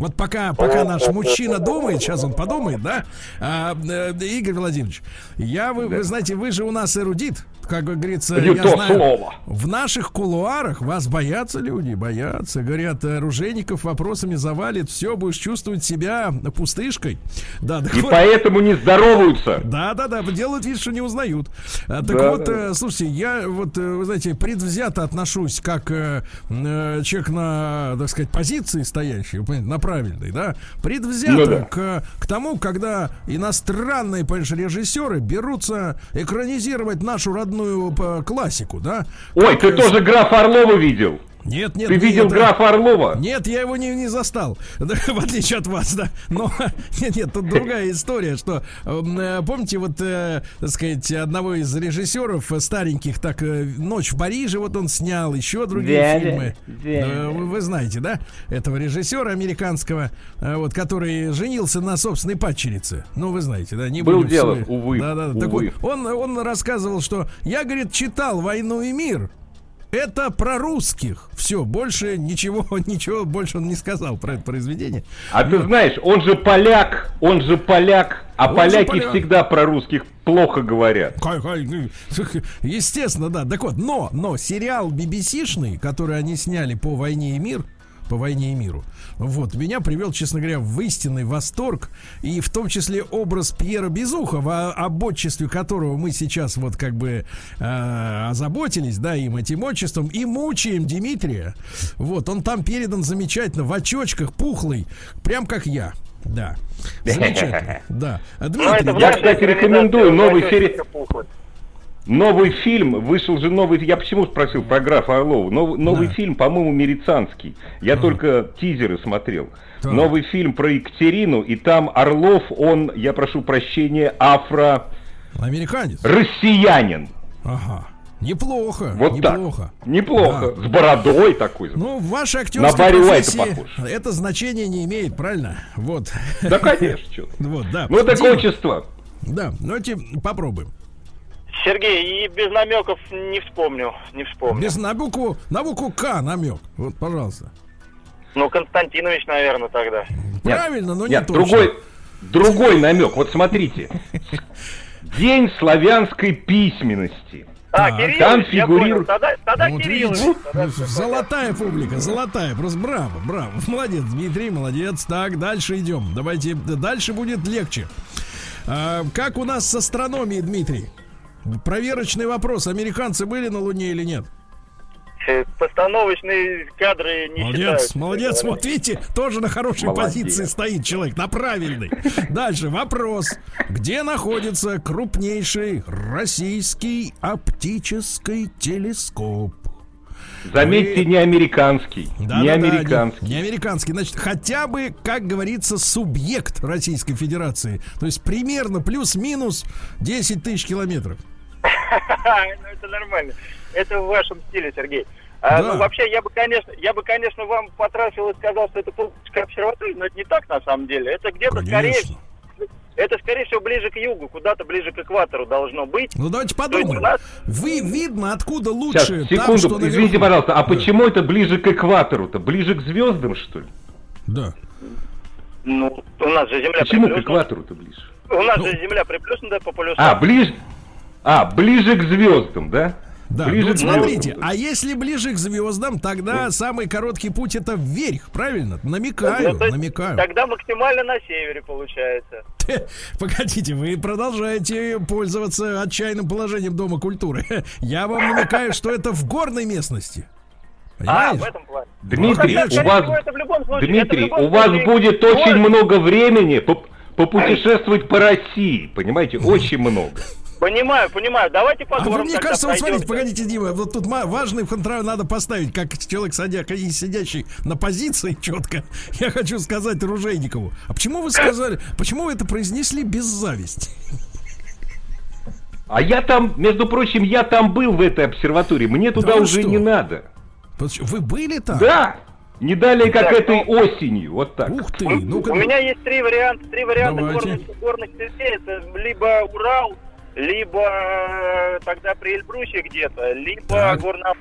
Вот 0.00 0.16
пока, 0.16 0.54
пока 0.54 0.82
наш 0.82 1.06
мужчина 1.06 1.60
думает, 1.60 2.00
сейчас 2.02 2.24
он 2.24 2.32
подумает, 2.32 2.82
да? 2.82 3.04
А, 3.38 3.76
э, 3.88 4.12
Игорь 4.24 4.54
Владимирович, 4.54 5.02
я, 5.36 5.72
вы, 5.72 5.86
вы 5.86 6.02
знаете, 6.02 6.34
вы 6.34 6.50
же 6.50 6.64
у 6.64 6.72
нас 6.72 6.96
эрудит, 6.96 7.44
как 7.70 7.98
говорится, 7.98 8.40
Не 8.40 8.54
я 8.54 8.62
то 8.62 8.70
знаю, 8.70 8.94
слово. 8.96 9.34
в 9.46 9.66
наших 9.68 10.10
кулуарах 10.12 10.80
вас 10.80 11.06
боятся 11.06 11.60
люди, 11.60 11.94
боятся. 11.94 12.62
Говорят, 12.62 13.04
оружейников 13.04 13.84
вопросами 13.84 14.34
завалит, 14.34 14.90
все, 14.90 15.16
будешь 15.16 15.36
чувствовать 15.36 15.84
себя 15.84 16.32
пустышкой. 16.54 17.18
Да, 17.60 17.80
так 17.80 17.94
И 17.96 18.00
вот- 18.00 18.10
поэтому 18.10 18.60
не 18.60 18.74
здороваются. 18.74 19.60
да, 19.64 19.94
да, 19.94 20.08
да, 20.08 20.22
делают 20.22 20.64
вид, 20.66 20.80
что 20.80 20.90
не 20.90 21.00
узнают. 21.00 21.48
А, 21.86 22.02
так 22.02 22.16
Да, 22.16 22.30
вот, 22.32 22.44
да. 22.44 22.52
э, 22.70 22.74
слушайте, 22.74 23.06
я 23.06 23.48
вот, 23.48 23.78
э, 23.78 23.80
вы 23.80 24.04
знаете, 24.04 24.34
предвзято 24.34 25.02
отношусь 25.04 25.60
как 25.60 25.90
э, 25.90 26.22
э, 26.48 27.02
человек 27.04 27.28
на, 27.30 27.96
так 27.98 28.08
сказать, 28.08 28.30
позиции 28.30 28.82
стоящий, 28.82 29.38
на 29.38 29.78
правильной, 29.78 30.32
да, 30.32 30.56
предвзято 30.82 31.32
Ну 31.32 31.46
да. 31.46 31.60
к, 31.62 32.04
к 32.18 32.26
тому, 32.26 32.56
когда 32.58 33.10
иностранные, 33.26 34.24
понимаешь, 34.24 34.50
режиссеры 34.50 35.20
берутся 35.20 36.00
экранизировать 36.14 37.02
нашу 37.02 37.32
родную 37.32 37.59
э, 37.64 38.22
классику, 38.22 38.80
да. 38.80 39.06
Ой, 39.34 39.56
Как, 39.56 39.60
ты 39.60 39.68
э, 39.68 39.72
тоже 39.76 40.00
граф 40.00 40.32
Орлова 40.32 40.74
видел? 40.74 41.20
Нет, 41.44 41.74
нет, 41.76 41.88
Ты 41.88 41.94
нет, 41.94 42.02
видел 42.02 42.26
это- 42.26 42.34
графа 42.34 42.68
Орлова? 42.68 43.16
нет, 43.18 43.46
я 43.46 43.60
его 43.62 43.76
не, 43.76 43.94
не 43.94 44.08
застал, 44.08 44.58
в 44.78 45.18
отличие 45.18 45.58
от 45.58 45.66
вас, 45.66 45.94
да. 45.94 46.08
Но 46.28 46.50
нет, 47.00 47.16
нет, 47.16 47.32
тут 47.32 47.48
другая 47.48 47.90
история, 47.90 48.36
что 48.36 48.62
эм, 48.84 49.18
э, 49.18 49.42
помните 49.42 49.78
вот, 49.78 50.00
э, 50.00 50.42
так 50.60 50.68
сказать, 50.70 51.10
одного 51.12 51.54
из 51.54 51.74
режиссеров 51.74 52.52
э, 52.52 52.60
стареньких, 52.60 53.18
так 53.18 53.40
"Ночь 53.40 54.12
в 54.12 54.18
Париже" 54.18 54.58
вот 54.58 54.76
он 54.76 54.88
снял, 54.88 55.34
еще 55.34 55.66
другие 55.66 56.00
да, 56.00 56.20
фильмы. 56.20 56.56
Э, 56.84 57.28
Вы, 57.30 57.46
вы 57.46 57.60
знаете, 57.60 58.00
да, 58.00 58.20
этого 58.48 58.76
режиссера 58.76 59.30
американского, 59.30 60.10
вот, 60.40 60.74
который 60.74 61.32
женился 61.32 61.80
на 61.80 61.96
собственной 61.96 62.36
падчерице. 62.36 63.04
Ну, 63.16 63.32
вы 63.32 63.40
знаете, 63.40 63.76
да, 63.76 63.88
не 63.88 64.02
Был 64.02 64.24
дело, 64.24 64.58
увы, 64.66 64.98
Да, 64.98 65.14
да, 65.14 65.28
да. 65.28 65.40
Так 65.40 65.48
вот, 65.50 65.62
увы. 65.62 65.72
он, 65.82 66.06
он 66.06 66.38
рассказывал, 66.40 67.00
что 67.00 67.28
я, 67.42 67.64
говорит, 67.64 67.92
читал 67.92 68.40
«Войну 68.40 68.82
и 68.82 68.92
мир», 68.92 69.30
это 69.90 70.30
про 70.30 70.58
русских. 70.58 71.28
Все, 71.34 71.64
больше 71.64 72.16
ничего, 72.18 72.66
ничего 72.86 73.24
больше 73.24 73.58
он 73.58 73.68
не 73.68 73.74
сказал 73.74 74.16
про 74.16 74.34
это 74.34 74.42
произведение. 74.42 75.04
А 75.32 75.44
ты 75.44 75.62
знаешь, 75.62 75.98
он 76.02 76.22
же 76.22 76.36
поляк, 76.36 77.12
он 77.20 77.42
же 77.42 77.56
поляк, 77.56 78.24
а 78.36 78.48
Он 78.48 78.56
поляки 78.56 78.86
поляк. 78.88 79.10
всегда 79.10 79.44
про 79.44 79.64
русских 79.64 80.04
плохо 80.24 80.62
говорят. 80.62 81.16
Ну, 81.20 81.88
Естественно, 82.62 83.28
да. 83.28 83.44
Так 83.44 83.62
вот, 83.62 83.76
но, 83.76 84.08
но 84.12 84.36
сериал 84.36 84.90
BBC-шный, 84.90 85.78
который 85.78 86.18
они 86.18 86.36
сняли 86.36 86.74
по 86.74 86.94
«Войне 86.94 87.36
и 87.36 87.38
мир», 87.38 87.64
по 88.10 88.16
войне 88.16 88.50
и 88.52 88.54
миру. 88.56 88.82
Вот, 89.18 89.54
меня 89.54 89.80
привел, 89.80 90.10
честно 90.10 90.40
говоря, 90.40 90.58
в 90.58 90.80
истинный 90.80 91.22
восторг. 91.24 91.90
И 92.22 92.40
в 92.40 92.50
том 92.50 92.66
числе 92.68 93.04
образ 93.04 93.52
Пьера 93.52 93.88
Безухова, 93.88 94.72
об 94.72 95.00
отчестве 95.04 95.48
которого 95.48 95.96
мы 95.96 96.10
сейчас 96.10 96.56
вот 96.56 96.76
как 96.76 96.94
бы 96.96 97.24
э, 97.60 98.26
озаботились, 98.28 98.98
да, 98.98 99.14
им 99.14 99.36
этим 99.36 99.62
отчеством, 99.62 100.08
и 100.08 100.24
мучаем 100.24 100.86
Дмитрия. 100.86 101.54
Вот, 101.98 102.28
он 102.28 102.42
там 102.42 102.64
передан 102.64 103.04
замечательно, 103.04 103.62
в 103.62 103.72
очочках, 103.72 104.32
пухлый, 104.34 104.86
прям 105.22 105.46
как 105.46 105.66
я. 105.66 105.92
Да. 106.24 106.56
Замечательно. 107.04 107.80
Да. 107.88 108.20
Ну, 108.40 108.48
Дмитрий, 108.48 109.00
Я, 109.00 109.12
кстати, 109.12 109.44
рекомендую 109.44 110.12
новый 110.12 110.42
очень 110.42 110.50
сери- 110.50 110.80
пухлый. 110.92 111.26
Новый 112.06 112.50
фильм, 112.50 113.00
вышел 113.04 113.38
же 113.38 113.50
новый, 113.50 113.84
я 113.84 113.96
почему 113.96 114.24
спросил 114.26 114.62
про 114.62 114.80
графа 114.80 115.18
Орлова, 115.18 115.50
новый, 115.50 115.78
новый 115.78 116.08
Да. 116.08 116.14
фильм, 116.14 116.34
по-моему, 116.34 116.72
Мерицанский, 116.72 117.54
я 117.82 117.96
только 117.96 118.50
тизеры 118.60 118.98
смотрел. 118.98 119.48
Так. 119.82 119.92
Новый 119.92 120.22
фильм 120.22 120.52
про 120.54 120.70
Екатерину, 120.72 121.42
и 121.42 121.56
там 121.56 121.90
Орлов, 121.94 122.42
он, 122.50 122.90
я 122.96 123.12
прошу 123.12 123.42
прощения, 123.42 124.14
Американец. 125.38 125.98
афро-россиянин. 126.04 127.08
Ага. 127.44 127.86
Неплохо. 128.20 128.92
Вот 128.96 129.12
неплохо. 129.14 129.72
так. 129.78 129.86
Неплохо. 129.86 130.52
Да. 130.54 130.62
С 130.62 130.66
бородой 130.70 131.34
такой. 131.34 131.70
Ну, 131.74 131.98
в 131.98 132.08
вашей 132.08 132.42
На 132.54 132.72
Барри 132.72 132.96
Уайта 132.98 133.36
похож. 133.36 133.68
это 133.78 134.12
значение 134.12 134.68
не 134.68 134.84
имеет, 134.84 135.16
правильно? 135.16 135.56
Вот. 135.76 136.12
Да, 136.42 136.58
конечно, 136.58 136.98
что 137.12 137.28
Вот, 137.38 137.66
да. 137.72 137.86
Ну, 137.88 137.98
это 137.98 138.22
отчество. 138.22 138.84
Да, 139.22 139.52
давайте 139.60 139.96
попробуем. 140.22 140.68
Сергей, 141.64 142.24
и 142.24 142.28
без 142.28 142.50
намеков 142.50 142.98
не 143.10 143.40
вспомню, 143.40 143.92
не 144.12 144.24
вспомню. 144.24 144.62
Без 144.62 144.76
на 144.76 144.94
букву, 144.94 145.36
на 145.50 145.62
букву 145.62 145.90
К 145.90 146.20
намек. 146.22 146.58
Вот, 146.76 146.94
пожалуйста. 146.96 147.50
Ну, 148.34 148.48
Константинович, 148.48 149.26
наверное, 149.26 149.68
тогда. 149.68 150.04
Правильно, 150.44 150.94
но 150.94 151.06
не 151.06 151.14
Нет, 151.14 151.26
точно. 151.26 151.42
другой, 151.44 151.74
другой 152.22 152.80
намек. 152.80 153.16
Вот 153.16 153.30
смотрите. 153.30 153.88
День 155.18 155.50
славянской 155.58 156.32
письменности. 156.32 157.46
А. 157.72 157.90
Кириллович, 157.92 158.18
Там 158.18 158.44
фигурирует-. 158.44 159.06
Тогда, 159.06 159.36
тогда 159.44 159.68
Вот 159.68 159.82
Кириллович. 159.82 160.18
видите, 160.20 160.40
Тогда 160.52 160.66
золотая 160.68 161.52
публика, 161.54 162.00
золотая, 162.00 162.54
просто 162.56 162.78
браво, 162.78 163.12
браво. 163.24 163.52
Молодец, 163.68 164.02
Дмитрий, 164.02 164.50
молодец. 164.50 165.04
Так, 165.04 165.38
дальше 165.38 165.78
идем. 165.78 166.12
Давайте, 166.14 166.54
дальше 166.54 167.12
будет 167.12 167.46
легче. 167.46 167.86
А, 168.66 169.04
как 169.14 169.38
у 169.38 169.44
нас 169.44 169.68
с 169.68 169.74
астрономией, 169.74 170.42
Дмитрий? 170.42 170.86
Проверочный 171.64 172.26
вопрос. 172.26 172.66
Американцы 172.66 173.26
были 173.26 173.48
на 173.48 173.58
Луне 173.58 173.90
или 173.90 174.04
нет? 174.04 174.24
Э, 175.28 175.44
Постановочные 175.58 176.66
кадры 176.78 177.28
не 177.28 177.42
Молодец, 177.42 177.58
считаются. 177.60 177.98
молодец. 177.98 178.42
Вот 178.42 178.64
видите, 178.64 179.00
тоже 179.14 179.40
на 179.40 179.48
хорошей 179.48 179.86
Молодец. 179.88 180.14
позиции 180.14 180.44
стоит 180.46 180.84
человек, 180.84 181.16
на 181.16 181.28
правильной. 181.28 181.90
Дальше 182.30 182.68
вопрос. 182.70 183.28
Где 183.68 184.02
находится 184.02 184.78
крупнейший 184.78 185.82
российский 185.86 187.12
оптический 187.20 188.50
телескоп? 188.58 189.54
Заметьте, 190.54 191.04
не 191.04 191.16
американский. 191.16 192.08
Да, 192.18 192.40
не 192.40 192.48
да, 192.48 192.56
да, 192.56 192.68
американский. 192.68 193.24
не, 193.26 193.30
не 193.34 193.40
американский. 193.40 193.92
Значит, 193.92 194.16
хотя 194.16 194.66
бы, 194.66 194.94
как 195.04 195.26
говорится, 195.26 195.76
субъект 195.76 196.64
Российской 196.64 197.14
Федерации. 197.14 197.82
То 197.98 198.06
есть 198.06 198.22
примерно 198.22 198.80
плюс-минус 198.80 199.64
10 200.00 200.42
тысяч 200.42 200.64
километров. 200.66 201.18
Ну, 202.62 202.68
это 202.72 202.88
нормально. 202.88 203.32
Это 203.74 204.00
в 204.00 204.06
вашем 204.06 204.40
стиле, 204.48 204.72
Сергей. 204.74 205.06
А, 205.42 205.62
Да. 205.62 205.72
ну, 205.72 205.78
вообще, 205.78 206.10
я 206.10 206.20
бы, 206.20 206.30
конечно, 206.30 206.72
я 206.78 206.92
бы, 206.92 207.02
конечно, 207.02 207.44
вам 207.46 207.68
потрафил 207.76 208.28
и 208.30 208.34
сказал, 208.34 208.68
что 208.68 208.80
это 208.80 208.92
Пулковская 208.92 209.44
обсерватория, 209.44 209.94
но 209.96 210.06
это 210.06 210.16
не 210.16 210.24
так 210.24 210.48
на 210.48 210.60
самом 210.60 210.86
деле. 210.86 211.12
Это 211.14 211.32
где-то 211.32 211.62
скорее, 211.64 211.94
это 212.96 213.16
скорее 213.22 213.44
всего 213.46 213.60
ближе 213.60 213.88
к 213.90 213.96
югу, 213.96 214.28
куда-то 214.28 214.64
ближе 214.64 214.92
к 214.92 214.98
экватору 214.98 215.46
должно 215.46 215.86
быть. 215.86 216.12
Ну 216.16 216.28
давайте 216.28 216.54
подумаем. 216.54 217.00
нас- 217.00 217.20
Вы 217.46 217.80
видно, 217.80 218.34
откуда 218.34 218.70
Сейчас, 218.70 219.08
лучше. 219.08 219.18
там, 219.20 219.28
секунду, 219.28 219.58
что 219.58 219.68
наверху. 219.70 219.88
извините, 219.88 220.18
пожалуйста, 220.18 220.52
а 220.54 220.62
Да. 220.62 220.62
почему 220.64 221.04
это 221.06 221.22
ближе 221.22 221.56
к 221.58 221.66
экватору-то? 221.68 222.38
Ближе 222.38 222.74
к 222.74 222.82
звездам, 222.82 223.34
что 223.34 223.60
ли? 223.60 223.66
Да. 224.26 224.52
Ну, 225.64 226.04
у 226.20 226.28
нас 226.28 226.48
же 226.50 226.60
Земля 226.62 226.80
Почему 226.80 227.02
к 227.02 227.14
приплюснута. 227.14 227.20
экватору-то 227.22 227.74
ближе? 227.74 228.00
У 228.30 228.42
нас 228.42 228.56
Ну. 228.58 228.66
же 228.66 228.72
Земля 228.80 229.04
приплюснута 229.06 229.58
по 229.60 229.72
полюсам. 229.72 230.04
А, 230.04 230.14
ближе... 230.16 230.54
А, 231.22 231.44
ближе 231.46 231.96
к 231.96 232.02
звездам, 232.04 232.70
да? 232.70 232.94
Да, 233.28 233.44
Ближе 233.44 233.62
ну 233.62 233.68
вот 233.68 233.76
к 233.76 233.80
смотрите, 233.80 234.22
звездам. 234.22 234.44
а 234.48 234.54
если 234.54 234.94
ближе 234.94 235.32
к 235.34 235.38
звездам, 235.38 236.00
тогда 236.00 236.50
самый 236.50 236.88
короткий 236.88 237.30
путь 237.30 237.54
это 237.54 237.74
вверх, 237.76 238.28
правильно? 238.32 238.80
Намекаю, 238.82 239.52
Ну, 239.52 239.58
то 239.58 239.66
есть 239.66 239.76
намекаю. 239.76 240.16
Тогда 240.16 240.46
максимально 240.48 241.04
на 241.04 241.20
севере 241.20 241.62
получается. 241.62 242.42
Погодите, 243.20 243.74
вы 243.74 243.96
продолжаете 243.98 244.98
пользоваться 244.98 245.80
отчаянным 245.82 246.28
положением 246.28 246.74
Дома 246.76 246.98
культуры. 246.98 247.44
Я 247.80 248.08
вам 248.08 248.18
намекаю, 248.30 248.72
что 248.72 248.90
это 248.90 249.12
в 249.12 249.24
горной 249.28 249.64
местности. 249.64 250.26
А, 250.98 251.04
Понимаешь? 251.34 251.40
в 251.40 251.44
этом 251.44 251.64
плане. 251.66 251.86
Дмитрий, 252.02 252.54
Ну, 252.56 252.82
у 252.82 252.84
вас, 252.84 253.04
Ну, 253.06 253.12
это 253.14 253.32
случае- 253.64 253.78
это 253.78 253.86
Дмитрий, 253.86 254.24
у 254.24 254.48
будет 254.48 255.20
город. 255.20 255.36
очень 255.36 255.56
много 255.56 256.00
времени 256.00 256.58
поп- 256.58 256.88
попутешествовать 257.14 258.08
по 258.08 258.18
России, 258.18 258.90
понимаете, 258.94 259.38
очень 259.38 259.78
много. 259.78 260.10
Понимаю, 260.60 261.08
понимаю. 261.08 261.50
Давайте 261.50 261.84
А 261.84 261.86
подумаем. 261.86 262.18
вы, 262.18 262.24
мне 262.28 262.38
кажется, 262.38 262.68
вот 262.68 262.78
смотрите, 262.78 263.06
погодите, 263.06 263.44
Дима, 263.46 263.72
вот 263.72 263.94
тут 263.94 264.06
важный 264.06 264.66
контроль 264.66 265.02
надо 265.02 265.24
поставить, 265.24 265.72
как 265.72 265.96
человек, 265.96 266.34
садя, 266.34 266.60
и 266.60 266.90
сидящий 266.90 267.46
на 267.64 267.76
позиции 267.76 268.36
четко. 268.42 268.84
Я 269.18 269.30
хочу 269.30 269.58
сказать 269.58 270.02
Ружейникову. 270.02 270.72
А 270.86 270.92
почему 270.92 271.22
вы 271.22 271.30
сказали, 271.30 271.80
почему 271.96 272.24
вы 272.24 272.32
это 272.34 272.44
произнесли 272.44 273.02
без 273.04 273.24
зависти? 273.24 273.90
А 275.88 276.02
я 276.02 276.20
там, 276.20 276.52
между 276.56 276.86
прочим, 276.86 277.22
я 277.22 277.42
там 277.42 277.72
был 277.72 277.92
в 277.92 278.00
этой 278.02 278.26
обсерватории, 278.26 278.86
мне 278.86 279.10
туда 279.10 279.36
вы 279.36 279.42
уже 279.42 279.62
что? 279.62 279.68
не 279.68 279.78
надо. 279.78 280.24
Вы 280.78 281.20
были 281.20 281.58
там? 281.58 281.78
Да, 281.78 282.16
не 282.60 282.74
далее, 282.74 283.10
как 283.10 283.30
Так, 283.30 283.40
этой 283.40 283.64
осенью, 283.64 284.34
вот 284.34 284.56
так. 284.56 284.70
Ух 284.70 284.92
ты, 284.92 285.08
ну-ка. 285.08 285.50
У 285.50 285.54
меня 285.54 285.78
есть 285.78 286.02
три 286.04 286.22
варианта, 286.22 286.66
три 286.68 286.84
варианта 286.84 287.22
горных, 287.22 287.78
горных 287.80 288.10
цветей. 288.12 288.56
Это 288.56 288.82
либо 288.98 289.42
Урал, 289.52 289.96
либо 290.36 290.80
э, 290.82 291.78
тогда 291.84 292.14
при 292.14 292.34
Эльбрусе 292.36 292.82
где-то, 292.82 293.32
либо 293.32 293.66
Так. 293.68 294.00
горно... 294.00 294.32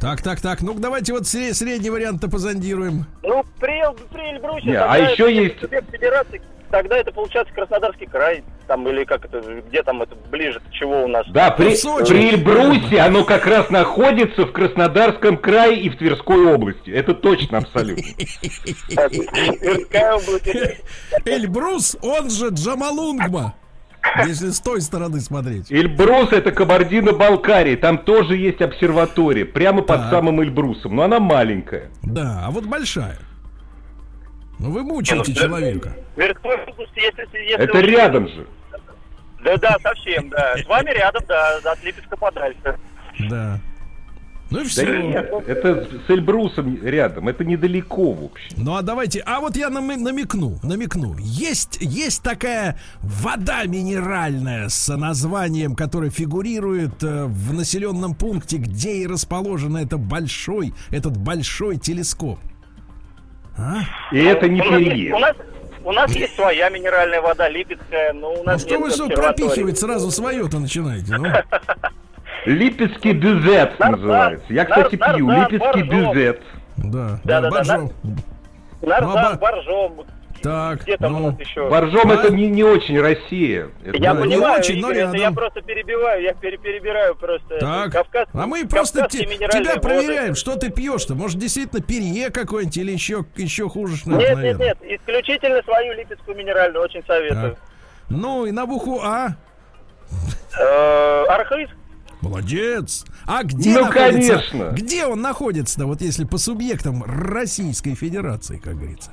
Так, 0.00 0.20
так, 0.20 0.40
так. 0.40 0.62
Ну 0.62 0.74
давайте 0.74 1.12
вот 1.12 1.22
сре- 1.22 1.52
средний 1.54 1.90
вариант-то 1.90 2.28
позондируем. 2.28 3.06
Ну, 3.22 3.44
при, 3.60 3.80
при 4.12 4.32
Эльбрусе... 4.34 4.66
Не, 4.66 4.74
а 4.80 4.98
еще 4.98 5.22
это 5.24 5.30
есть- 5.30 5.90
федерации, 5.92 6.42
тогда 6.72 6.96
это 6.98 7.12
получается 7.12 7.54
Краснодарский 7.54 8.06
край, 8.06 8.42
там, 8.66 8.88
или 8.88 9.04
как 9.04 9.24
это, 9.26 9.40
где 9.68 9.82
там 9.84 10.02
это, 10.02 10.16
ближе, 10.30 10.60
чего 10.72 11.04
у 11.04 11.06
нас? 11.06 11.24
Да, 11.30 11.52
при, 11.52 11.74
в 11.74 11.78
Сочи. 11.78 12.08
при 12.12 12.30
Эльбрусе 12.30 12.98
оно 12.98 13.24
как 13.24 13.46
раз 13.46 13.70
находится 13.70 14.44
в 14.46 14.50
Краснодарском 14.52 15.36
крае 15.36 15.80
и 15.80 15.88
в 15.88 15.96
Тверской 15.96 16.52
области. 16.52 16.90
Это 16.90 17.14
точно 17.14 17.58
абсолютно. 17.58 18.02
Эльбрус, 21.24 21.96
он 22.02 22.28
же 22.30 22.48
Джамалунгма. 22.48 23.54
Если 24.26 24.50
с 24.50 24.60
той 24.60 24.80
стороны 24.80 25.20
смотреть. 25.20 25.70
Эльбрус 25.70 26.32
это 26.32 26.52
Кабардино-Балкария, 26.52 27.76
там 27.76 27.98
тоже 27.98 28.36
есть 28.36 28.60
обсерватория, 28.60 29.44
прямо 29.44 29.82
под 29.82 30.10
самым 30.10 30.42
Эльбрусом, 30.42 30.96
но 30.96 31.02
она 31.02 31.20
маленькая. 31.20 31.90
Да, 32.02 32.42
а 32.44 32.50
вот 32.50 32.64
большая. 32.64 33.18
Ну 34.58 34.70
вы 34.70 34.82
мучаете 34.82 35.34
человека. 35.34 35.94
Это 36.16 37.80
рядом 37.80 38.28
же. 38.28 38.46
Да, 39.44 39.56
да, 39.56 39.76
совсем, 39.82 40.28
да. 40.30 40.56
С 40.56 40.66
вами 40.66 40.90
рядом, 40.90 41.22
да, 41.26 41.58
от 41.64 41.82
Липецка 41.82 42.16
подальше. 42.16 42.78
Да. 43.28 43.58
Ну 44.52 44.60
и 44.60 44.64
Да 44.64 44.68
все. 44.68 45.02
нет, 45.02 45.30
это 45.46 45.86
с 46.06 46.10
Эльбрусом 46.10 46.78
рядом, 46.82 47.28
это 47.28 47.44
недалеко 47.44 48.12
в 48.12 48.24
общем. 48.26 48.56
Ну 48.56 48.76
а 48.76 48.82
давайте, 48.82 49.20
а 49.20 49.40
вот 49.40 49.56
я 49.56 49.70
нами- 49.70 49.94
намекну, 49.96 50.58
намекну. 50.62 51.16
Есть, 51.18 51.78
есть 51.80 52.22
такая 52.22 52.78
вода 53.00 53.64
минеральная 53.64 54.68
с 54.68 54.94
названием, 54.94 55.74
которая 55.74 56.10
фигурирует 56.10 57.02
э, 57.02 57.24
в 57.24 57.54
населенном 57.54 58.14
пункте, 58.14 58.58
где 58.58 58.96
и 58.98 59.06
расположен 59.06 59.76
это 59.76 59.96
большой, 59.96 60.74
этот 60.90 61.16
большой 61.16 61.78
телескоп. 61.78 62.38
А? 63.56 63.80
И 64.12 64.18
это 64.18 64.48
не 64.48 64.60
у, 64.60 64.64
переезд. 64.64 65.20
нас, 65.20 65.36
у 65.84 65.92
нас 65.92 66.14
есть 66.14 66.34
своя 66.34 66.68
минеральная 66.70 67.20
вода, 67.20 67.48
липецкая, 67.48 68.12
но 68.12 68.32
у 68.32 68.36
Ну 68.38 68.44
нас 68.44 68.60
что 68.62 68.70
нет 68.70 68.80
вы 68.80 68.90
что 68.90 69.08
пропихивать 69.08 69.78
сразу 69.78 70.10
свое-то 70.10 70.58
начинаете? 70.58 71.16
Ну, 71.16 71.26
Липецкий 72.44 73.12
бюзет 73.12 73.78
Нарзан, 73.78 73.92
называется. 73.92 74.46
Я, 74.52 74.64
кстати, 74.64 74.96
пью 74.96 75.30
Липецкий 75.30 75.58
Боржом. 75.84 75.88
бюзет. 76.12 76.42
да, 76.76 77.20
Да, 77.24 77.40
да, 77.40 77.50
Боржом. 77.50 77.92
Нарзан, 78.82 79.38
Боржом, 79.38 80.04
Так, 80.42 80.82
где 80.82 80.96
там 80.96 81.14
у 81.14 81.18
ну, 81.20 81.30
нас 81.30 81.38
еще? 81.40 81.68
Боржом 81.70 82.10
А? 82.10 82.14
это 82.14 82.32
не, 82.32 82.48
не 82.50 82.64
очень 82.64 83.00
Россия. 83.00 83.68
Это 83.84 83.96
Я 83.96 84.12
Да, 84.12 84.20
не 84.20 84.26
понимаю, 84.26 84.58
очень, 84.58 84.80
но 84.80 84.90
Игорь, 84.90 85.02
это 85.04 85.12
я 85.16 85.20
рядом. 85.20 85.34
просто 85.36 85.62
перебиваю, 85.62 86.20
я 86.22 86.34
пере- 86.34 86.58
перебираю 86.58 87.14
просто. 87.14 87.58
Так, 87.60 87.92
Кавказ- 87.94 88.28
а 88.32 88.46
мы 88.48 88.66
просто 88.66 89.06
те- 89.08 89.24
тебя 89.24 89.68
воды. 89.74 89.80
проверяем, 89.80 90.34
что 90.34 90.56
ты 90.56 90.70
пьешь-то. 90.70 91.14
Может, 91.14 91.38
действительно 91.38 91.80
перье 91.80 92.30
какое-нибудь 92.30 92.76
или 92.76 92.90
еще, 92.90 93.24
еще 93.36 93.68
хуже, 93.68 93.96
что 93.96 94.10
Нет, 94.10 94.20
нет, 94.20 94.34
наверное. 94.36 94.66
нет, 94.66 94.78
исключительно 94.82 95.62
свою 95.62 95.92
липецкую 95.92 96.36
минеральную, 96.36 96.82
очень 96.82 97.04
советую. 97.06 97.52
Так. 97.52 97.58
Ну, 98.08 98.44
и 98.46 98.50
на 98.50 98.66
буху 98.66 99.00
А. 99.00 99.36
Э, 100.58 101.24
Архыз? 101.28 101.68
Молодец. 102.22 103.04
А 103.26 103.42
где 103.42 103.74
Ну, 103.74 103.80
находится? 103.86 104.32
конечно. 104.38 104.70
Где 104.72 105.06
он 105.06 105.20
находится-то, 105.20 105.86
вот 105.86 106.00
если 106.00 106.24
по 106.24 106.38
субъектам 106.38 107.02
Российской 107.04 107.94
Федерации, 107.94 108.58
как 108.58 108.76
говорится? 108.78 109.10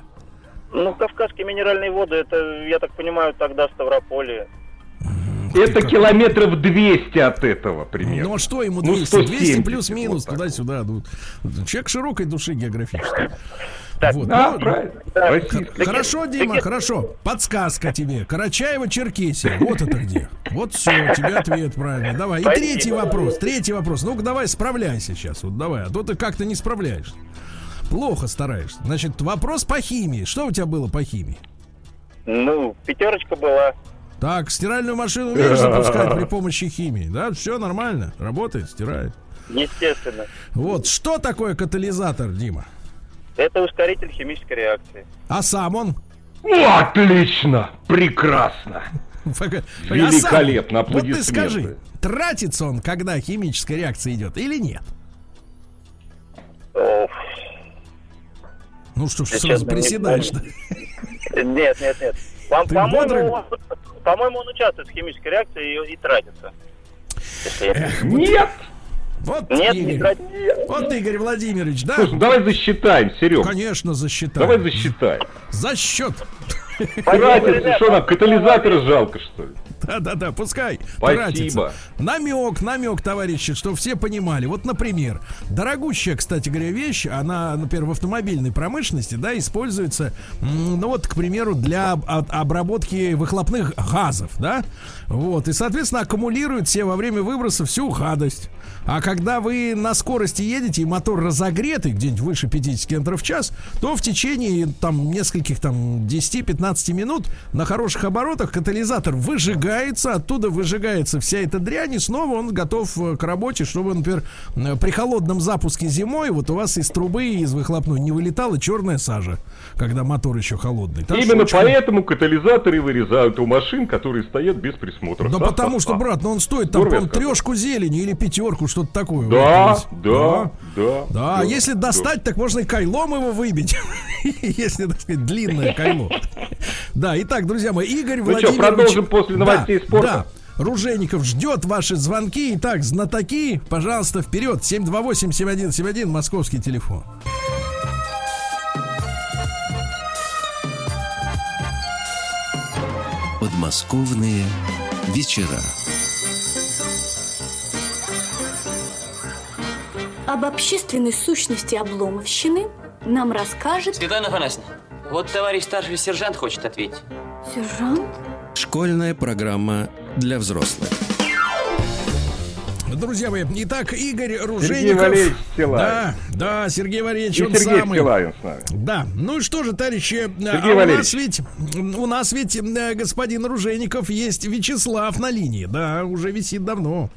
Ну, 0.72 0.94
кавказские 0.94 1.44
минеральные 1.46 1.90
воды, 1.90 2.14
это, 2.16 2.36
я 2.68 2.78
так 2.78 2.92
понимаю, 2.94 3.34
тогда 3.36 3.68
Ставрополье. 3.74 4.46
Это 5.52 5.82
километров 5.84 6.60
200 6.60 7.18
от 7.18 7.42
этого 7.42 7.84
примерно. 7.84 8.28
Ну, 8.28 8.34
а 8.36 8.38
что 8.38 8.62
ему 8.62 8.80
Ну, 8.82 8.94
200? 8.94 9.04
170, 9.06 9.38
200 9.40 9.62
плюс-минус, 9.62 10.24
вот 10.26 10.34
туда-сюда. 10.36 10.84
Ну, 10.84 11.02
человек 11.66 11.88
широкой 11.88 12.26
души 12.26 12.54
географической. 12.54 13.30
Так, 14.00 14.14
Вот, 14.14 14.28
Да, 14.28 14.52
ну, 14.52 14.58
правильно. 14.60 14.92
да. 15.14 15.28
Российская. 15.30 15.84
Хорошо, 15.84 16.24
Дима, 16.26 16.54
таки- 16.54 16.60
хорошо. 16.62 17.14
Подсказка 17.22 17.92
тебе. 17.92 18.22
Карачаево-Черкесия. 18.22 19.58
Вот 19.58 19.82
это 19.82 19.98
где. 19.98 20.28
Вот 20.52 20.72
все, 20.74 21.12
тебе 21.14 21.36
ответ 21.36 21.74
правильно. 21.74 22.16
Давай. 22.18 22.40
И 22.40 22.42
Спасибо. 22.42 22.66
третий 22.66 22.92
вопрос. 22.92 23.38
Третий 23.38 23.72
вопрос. 23.74 24.02
Ну-ка, 24.02 24.22
давай 24.22 24.48
справляйся 24.48 25.14
сейчас. 25.14 25.42
Вот 25.42 25.58
давай. 25.58 25.84
А 25.84 25.90
то 25.90 26.02
ты 26.02 26.14
как-то 26.16 26.44
не 26.46 26.54
справляешься. 26.54 27.12
Плохо 27.90 28.26
стараешься. 28.26 28.78
Значит, 28.84 29.20
вопрос 29.20 29.64
по 29.64 29.80
химии. 29.80 30.24
Что 30.24 30.46
у 30.46 30.50
тебя 30.50 30.66
было 30.66 30.88
по 30.88 31.02
химии? 31.04 31.38
Ну, 32.24 32.74
пятерочка 32.86 33.36
была. 33.36 33.72
Так, 34.20 34.50
стиральную 34.50 34.96
машину 34.96 35.32
умеешь 35.32 35.58
запускать 35.58 36.14
при 36.14 36.24
помощи 36.24 36.68
химии? 36.68 37.08
Да, 37.08 37.32
все 37.32 37.58
нормально. 37.58 38.12
Работает, 38.18 38.70
стирает. 38.70 39.12
Естественно. 39.48 40.24
Вот, 40.54 40.86
что 40.86 41.18
такое 41.18 41.54
катализатор, 41.54 42.28
Дима? 42.28 42.64
Это 43.36 43.62
ускоритель 43.62 44.10
химической 44.10 44.54
реакции. 44.54 45.06
А 45.28 45.42
сам 45.42 45.74
он? 45.76 45.94
Ну, 46.42 46.66
отлично, 46.78 47.70
прекрасно. 47.86 48.82
Пока- 49.38 49.62
Великолепно, 49.84 50.80
А 50.80 50.84
сам- 50.84 50.92
Вот 50.92 51.02
ты 51.02 51.08
аплодисменты. 51.10 51.22
скажи, 51.50 51.76
тратится 52.00 52.64
он, 52.66 52.80
когда 52.80 53.18
химическая 53.20 53.76
реакция 53.76 54.14
идет, 54.14 54.36
или 54.38 54.58
нет? 54.58 54.82
Ну 58.96 59.08
что 59.08 59.24
ж, 59.24 59.28
сразу 59.30 59.66
приседаешь. 59.66 60.30
помню. 60.30 60.52
Нет, 61.54 61.80
нет, 61.80 61.96
нет. 62.00 62.16
По-моему, 62.48 63.44
по-моему, 64.04 64.38
он 64.40 64.48
участвует 64.48 64.88
в 64.88 64.90
химической 64.90 65.28
реакции 65.28 65.88
и, 65.88 65.92
и 65.92 65.96
тратится. 65.96 66.52
Я- 67.60 67.90
Нет! 68.02 68.48
Вот, 69.20 69.50
Нет, 69.50 69.74
не 69.74 69.80
Игорь, 69.94 69.98
тратится. 69.98 70.64
вот 70.68 70.92
Игорь 70.92 71.18
Владимирович, 71.18 71.84
да? 71.84 71.94
Слушай, 71.96 72.12
ну 72.12 72.18
давай 72.18 72.42
засчитаем, 72.42 73.10
Серег. 73.20 73.44
Конечно, 73.46 73.94
засчитаем. 73.94 74.48
Давай 74.48 74.58
засчитаем. 74.58 75.22
За 75.50 75.76
счет. 75.76 76.14
Тратится, 77.04 77.74
что 77.76 77.90
нам, 77.90 78.04
катализатора 78.06 78.80
жалко, 78.80 79.18
что 79.18 79.44
ли? 79.44 79.50
Да-да-да, 79.82 80.32
пускай 80.32 80.78
Спасибо. 80.98 81.22
тратится. 81.22 81.72
Намек, 81.98 82.60
намек, 82.60 83.00
товарищи, 83.00 83.54
что 83.54 83.74
все 83.74 83.96
понимали. 83.96 84.46
Вот, 84.46 84.64
например, 84.64 85.20
дорогущая, 85.48 86.16
кстати 86.16 86.48
говоря, 86.48 86.70
вещь, 86.70 87.06
она, 87.06 87.56
например, 87.56 87.86
в 87.86 87.90
автомобильной 87.92 88.52
промышленности, 88.52 89.14
да, 89.14 89.36
используется, 89.38 90.12
ну 90.42 90.86
вот, 90.88 91.08
к 91.08 91.14
примеру, 91.14 91.54
для 91.54 91.92
об- 91.92 92.04
от- 92.06 92.30
обработки 92.30 93.14
выхлопных 93.14 93.72
газов, 93.90 94.30
да, 94.38 94.64
вот, 95.08 95.48
и, 95.48 95.52
соответственно, 95.52 96.02
аккумулирует 96.02 96.68
все 96.68 96.84
во 96.84 96.96
время 96.96 97.22
выброса 97.22 97.64
всю 97.64 97.88
гадость. 97.90 98.50
А 98.86 99.00
когда 99.02 99.40
вы 99.40 99.74
на 99.74 99.94
скорости 99.94 100.42
едете 100.42 100.82
и 100.82 100.84
мотор 100.84 101.20
разогретый, 101.22 101.92
где-нибудь 101.92 102.20
выше 102.20 102.48
50 102.48 102.88
км 102.88 103.16
в 103.16 103.22
час, 103.22 103.52
то 103.80 103.94
в 103.94 104.00
течение 104.02 104.68
там 104.80 105.10
нескольких 105.10 105.60
там 105.60 106.06
10-15 106.06 106.69
минут 106.92 107.26
на 107.52 107.64
хороших 107.64 108.04
оборотах 108.04 108.50
катализатор 108.52 109.14
выжигает 109.14 109.40
сжигается, 109.60 110.14
оттуда 110.14 110.48
выжигается 110.48 111.18
вся 111.20 111.38
эта 111.38 111.58
дрянь, 111.58 111.94
и 111.94 111.98
снова 111.98 112.36
он 112.38 112.52
готов 112.54 112.96
э, 112.98 113.16
к 113.16 113.22
работе, 113.24 113.64
чтобы, 113.64 113.94
например, 113.94 114.22
при 114.80 114.90
холодном 114.90 115.40
запуске 115.40 115.88
зимой 115.88 116.30
вот 116.30 116.50
у 116.50 116.54
вас 116.54 116.78
из 116.78 116.88
трубы, 116.88 117.26
из 117.26 117.52
выхлопной 117.52 118.00
не 118.00 118.12
вылетала 118.12 118.58
черная 118.58 118.98
сажа, 118.98 119.38
когда 119.76 120.04
мотор 120.04 120.36
еще 120.36 120.56
холодный. 120.56 121.04
Так 121.04 121.16
что 121.18 121.26
Именно 121.26 121.42
очень- 121.44 121.56
поэтому 121.58 122.04
катализаторы 122.04 122.80
вырезают 122.80 123.38
у 123.38 123.46
машин, 123.46 123.86
которые 123.86 124.24
стоят 124.24 124.56
без 124.56 124.74
присмотра. 124.74 125.28
Да 125.28 125.38
потому 125.38 125.80
что, 125.80 125.92
Ха-ха-ха. 125.94 126.10
брат, 126.10 126.22
ну 126.22 126.30
он 126.30 126.40
стоит 126.40 126.70
там, 126.70 126.88
сказал. 126.88 127.08
трешку 127.08 127.54
зелени 127.54 128.00
или 128.00 128.12
пятерку, 128.12 128.66
что-то 128.68 128.92
такое. 128.92 129.28
Да, 129.28 129.74
Вот, 129.90 130.02
да, 130.02 130.50
да. 130.76 131.04
Да, 131.10 131.38
а 131.40 131.44
если 131.44 131.72
да. 131.72 131.88
достать, 131.88 132.22
так 132.24 132.36
можно 132.36 132.60
и 132.60 132.64
кайлом 132.64 133.14
его 133.14 133.32
выбить. 133.32 133.76
Если, 134.42 134.84
так 134.86 135.00
сказать, 135.00 135.24
длинное 135.24 135.72
кайло. 135.72 136.10
Да, 136.94 137.20
итак, 137.20 137.46
друзья 137.46 137.72
мои, 137.72 137.86
Игорь 137.86 138.18
Ну 138.18 138.24
Владимирович... 138.24 138.60
что, 138.60 138.68
продолжим 138.68 139.06
после 139.06 139.36
Да, 139.36 139.44
новостей 139.44 139.80
спорта? 139.80 140.06
Да, 140.06 140.26
Ружейников 140.62 141.24
ждет 141.24 141.64
ваши 141.64 141.96
звонки. 141.96 142.54
Итак, 142.56 142.82
знатоки, 142.82 143.62
пожалуйста, 143.70 144.20
вперед. 144.22 144.60
728-7171, 144.60 146.06
московский 146.06 146.60
телефон. 146.60 147.02
Подмосковные 153.40 154.44
вечера. 155.08 155.58
Об 160.26 160.44
общественной 160.44 161.12
сущности 161.12 161.74
обломовщины 161.74 162.68
нам 163.04 163.32
расскажет 163.32 163.96
Светлана 163.96 164.28
Афанасьевна, 164.28 164.68
вот 165.10 165.26
товарищ 165.32 165.64
старший 165.64 165.96
сержант 165.96 166.36
хочет 166.36 166.64
ответить. 166.64 166.98
сержант. 167.54 168.02
Школьная 168.54 169.14
программа 169.14 169.88
для 170.16 170.38
взрослых. 170.38 170.88
Друзья 172.92 173.30
мои, 173.30 173.44
итак, 173.56 173.94
Игорь 173.94 174.32
Сергей 174.32 174.46
Ружейников. 174.46 175.00
Валерьевич 175.00 175.34
Силаев. 175.56 175.80
Да, 175.80 176.14
да, 176.34 176.68
Сергей 176.68 177.00
Валерьевич, 177.02 177.38
И 177.38 177.44
он 177.44 177.54
Сергей 177.54 177.78
самый. 177.80 177.98
Силаев 177.98 178.34
с 178.38 178.44
нами. 178.44 178.60
Да, 178.72 179.06
ну 179.14 179.38
и 179.38 179.40
что 179.40 179.62
же, 179.64 179.72
товарищи, 179.72 180.28
а 180.28 180.28
Сергей 180.38 180.72
у 180.72 180.76
Валерьевич. 180.76 181.12
нас 181.12 181.14
ведь, 181.14 181.40
у 181.96 182.06
нас 182.06 182.32
ведь 182.32 182.56
э, 182.56 182.94
господин 182.94 183.46
Ружейников 183.46 184.10
есть 184.10 184.44
Вячеслав 184.44 185.18
на 185.18 185.30
линии, 185.30 185.64
да, 185.64 186.04
уже 186.04 186.30
висит 186.30 186.64
давно, 186.64 187.08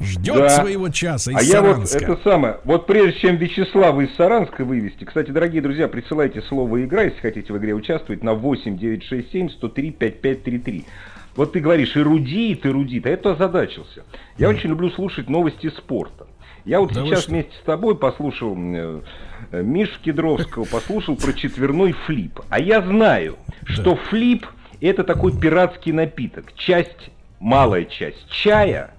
ждет 0.00 0.36
Да. 0.36 0.48
своего 0.50 0.88
часа 0.88 1.32
из 1.32 1.36
А 1.36 1.42
я 1.42 1.60
вот 1.62 1.88
Саранска. 1.88 2.12
это 2.12 2.22
самое, 2.22 2.58
вот 2.64 2.86
прежде 2.86 3.20
чем 3.20 3.36
Вячеслава 3.36 4.02
из 4.02 4.14
Саранска 4.16 4.64
вывести, 4.64 5.04
кстати, 5.04 5.30
дорогие 5.30 5.62
друзья, 5.62 5.88
присылайте 5.88 6.42
слово 6.42 6.84
«игра», 6.84 7.02
если 7.02 7.20
хотите 7.20 7.52
в 7.52 7.58
игре 7.58 7.74
участвовать, 7.74 8.22
на 8.22 8.34
8 8.34 8.76
967 8.78 9.50
103 9.50 9.90
5533. 9.92 10.84
Вот 11.36 11.52
ты 11.52 11.60
говоришь, 11.60 11.96
эрудит, 11.96 12.64
эрудит, 12.64 13.06
а 13.06 13.16
тут 13.16 13.32
озадачился. 13.34 14.04
Я 14.38 14.48
очень 14.48 14.70
люблю 14.70 14.90
слушать 14.90 15.28
новости 15.28 15.68
спорта. 15.68 16.26
Я 16.64 16.80
вот 16.80 16.92
Да 16.92 17.04
сейчас 17.04 17.28
вместе 17.28 17.52
с 17.60 17.64
тобой 17.64 17.96
послушал 17.96 18.56
э, 18.56 19.00
э, 19.50 19.62
Мишу 19.62 19.92
Кедровского, 20.02 20.64
послушал 20.64 21.16
про 21.16 21.32
четверной 21.32 21.92
флип. 21.92 22.40
А 22.48 22.58
я 22.60 22.80
знаю, 22.82 23.36
что 23.66 23.96
флип 23.96 24.46
это 24.80 25.02
такой 25.04 25.36
пиратский 25.38 25.92
напиток. 25.92 26.54
Часть, 26.54 27.10
малая 27.40 27.84
часть 27.84 28.26
чая, 28.30 28.94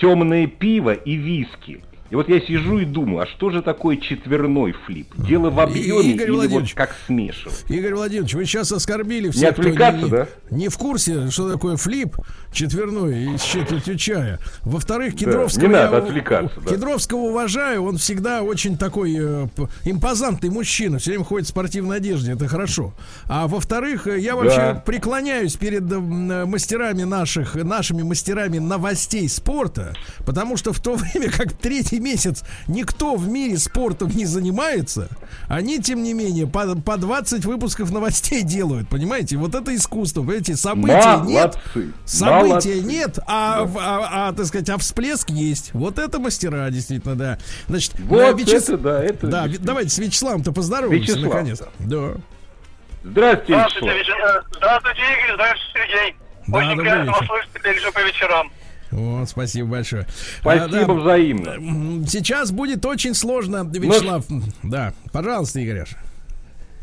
темное 0.00 0.46
пиво 0.46 0.94
и 0.94 1.16
виски. 1.16 1.82
И 2.10 2.16
вот 2.16 2.28
я 2.28 2.40
сижу 2.40 2.78
и 2.80 2.84
думаю, 2.84 3.22
а 3.22 3.26
что 3.26 3.50
же 3.50 3.62
такое 3.62 3.96
четверной 3.96 4.72
флип? 4.72 5.08
Дело 5.16 5.50
в 5.50 5.60
объеме 5.60 6.12
Игорь 6.12 6.30
или 6.30 6.46
вот 6.48 6.64
как 6.74 6.96
смешивать? 7.06 7.64
Игорь 7.68 7.94
Владимирович, 7.94 8.34
вы 8.34 8.44
сейчас 8.46 8.72
оскорбили 8.72 9.30
всех, 9.30 9.52
кто 9.52 9.62
отвлекаться, 9.62 10.04
не, 10.04 10.10
да? 10.10 10.28
не 10.50 10.68
в 10.68 10.76
курсе, 10.76 11.30
что 11.30 11.48
такое 11.48 11.76
флип 11.76 12.16
четверной 12.52 13.34
и 13.34 13.38
с 13.38 13.42
четвертью 13.42 13.96
чая. 13.96 14.40
Во-вторых, 14.62 15.14
Кедровского, 15.14 15.62
не 15.62 15.68
надо 15.72 15.96
я- 15.98 16.02
отвлекаться, 16.02 16.60
да. 16.60 16.70
Кедровского 16.70 17.18
уважаю, 17.18 17.84
он 17.84 17.96
всегда 17.98 18.42
очень 18.42 18.76
такой 18.76 19.16
э, 19.16 19.46
импозантный 19.84 20.50
мужчина, 20.50 20.98
все 20.98 21.12
время 21.12 21.24
ходит 21.24 21.46
в 21.46 21.50
спортивной 21.50 21.98
одежде, 21.98 22.32
это 22.32 22.48
хорошо. 22.48 22.92
А 23.26 23.46
во-вторых, 23.46 24.08
э, 24.08 24.18
я 24.18 24.34
вообще 24.34 24.56
Да. 24.56 24.82
преклоняюсь 24.84 25.54
перед 25.54 25.82
э, 25.92 25.94
э, 25.94 26.44
мастерами 26.44 27.04
наших, 27.04 27.54
нашими 27.54 28.02
мастерами 28.02 28.58
новостей 28.58 29.28
спорта, 29.28 29.94
потому 30.26 30.56
что 30.56 30.72
в 30.72 30.80
то 30.80 30.94
время, 30.96 31.30
как 31.30 31.52
третий 31.52 31.99
месяц 32.00 32.42
никто 32.66 33.14
в 33.14 33.28
мире 33.28 33.58
спортом 33.58 34.08
не 34.10 34.24
занимается, 34.26 35.08
они, 35.48 35.78
тем 35.80 36.02
не 36.02 36.12
менее, 36.14 36.46
по, 36.46 36.74
по 36.76 36.96
20 36.96 37.44
выпусков 37.44 37.90
новостей 37.92 38.42
делают, 38.42 38.88
понимаете? 38.88 39.36
Вот 39.36 39.54
это 39.54 39.74
искусство, 39.74 40.22
понимаете, 40.22 40.56
событий 40.56 40.92
нет, 41.26 41.54
Молодцы, 41.74 41.92
события 42.04 42.48
молодцы. 42.48 42.80
нет, 42.80 43.18
а, 43.26 43.64
в- 43.64 43.78
а, 43.78 44.28
а, 44.28 44.32
так 44.32 44.46
сказать, 44.46 44.68
а 44.70 44.78
всплеск 44.78 45.30
есть. 45.30 45.72
Вот 45.74 45.98
это 45.98 46.18
мастера, 46.18 46.68
действительно, 46.70 47.14
да. 47.14 47.38
Значит, 47.68 47.92
Вот 48.00 48.20
э, 48.20 48.32
Вячес- 48.32 48.64
это 48.64 48.78
да, 48.78 49.02
это 49.04 49.26
Да, 49.26 49.38
действительно. 49.42 49.66
давайте 49.66 49.90
с 49.90 49.98
Вячеславом-то 49.98 50.52
поздороваемся, 50.52 51.12
Вячеслав, 51.12 51.34
наконец. 51.34 51.62
Да. 51.78 52.12
Здравствуйте, 53.02 53.44
Здравствуйте, 53.54 53.98
Вячеслав. 53.98 53.98
вечер- 53.98 54.44
Здравствуйте, 54.56 55.00
Игорь. 55.00 55.34
Здравствуйте, 55.34 55.72
Сергей. 55.74 56.16
Да, 56.46 56.58
Очень 56.58 56.80
приятно 56.80 57.12
вас 57.12 57.26
слышать 57.26 57.94
по 57.94 57.98
вечерам. 58.00 58.52
Вот, 58.90 59.28
спасибо 59.28 59.68
большое. 59.68 60.06
Спасибо 60.40 60.64
А, 60.64 60.86
да, 60.86 60.92
взаимно. 60.94 62.06
Сейчас 62.06 62.50
будет 62.50 62.84
очень 62.84 63.14
сложно, 63.14 63.68
Вячеслав. 63.72 64.24
Да, 64.62 64.92
пожалуйста, 65.12 65.64
Игоряш. 65.64 65.90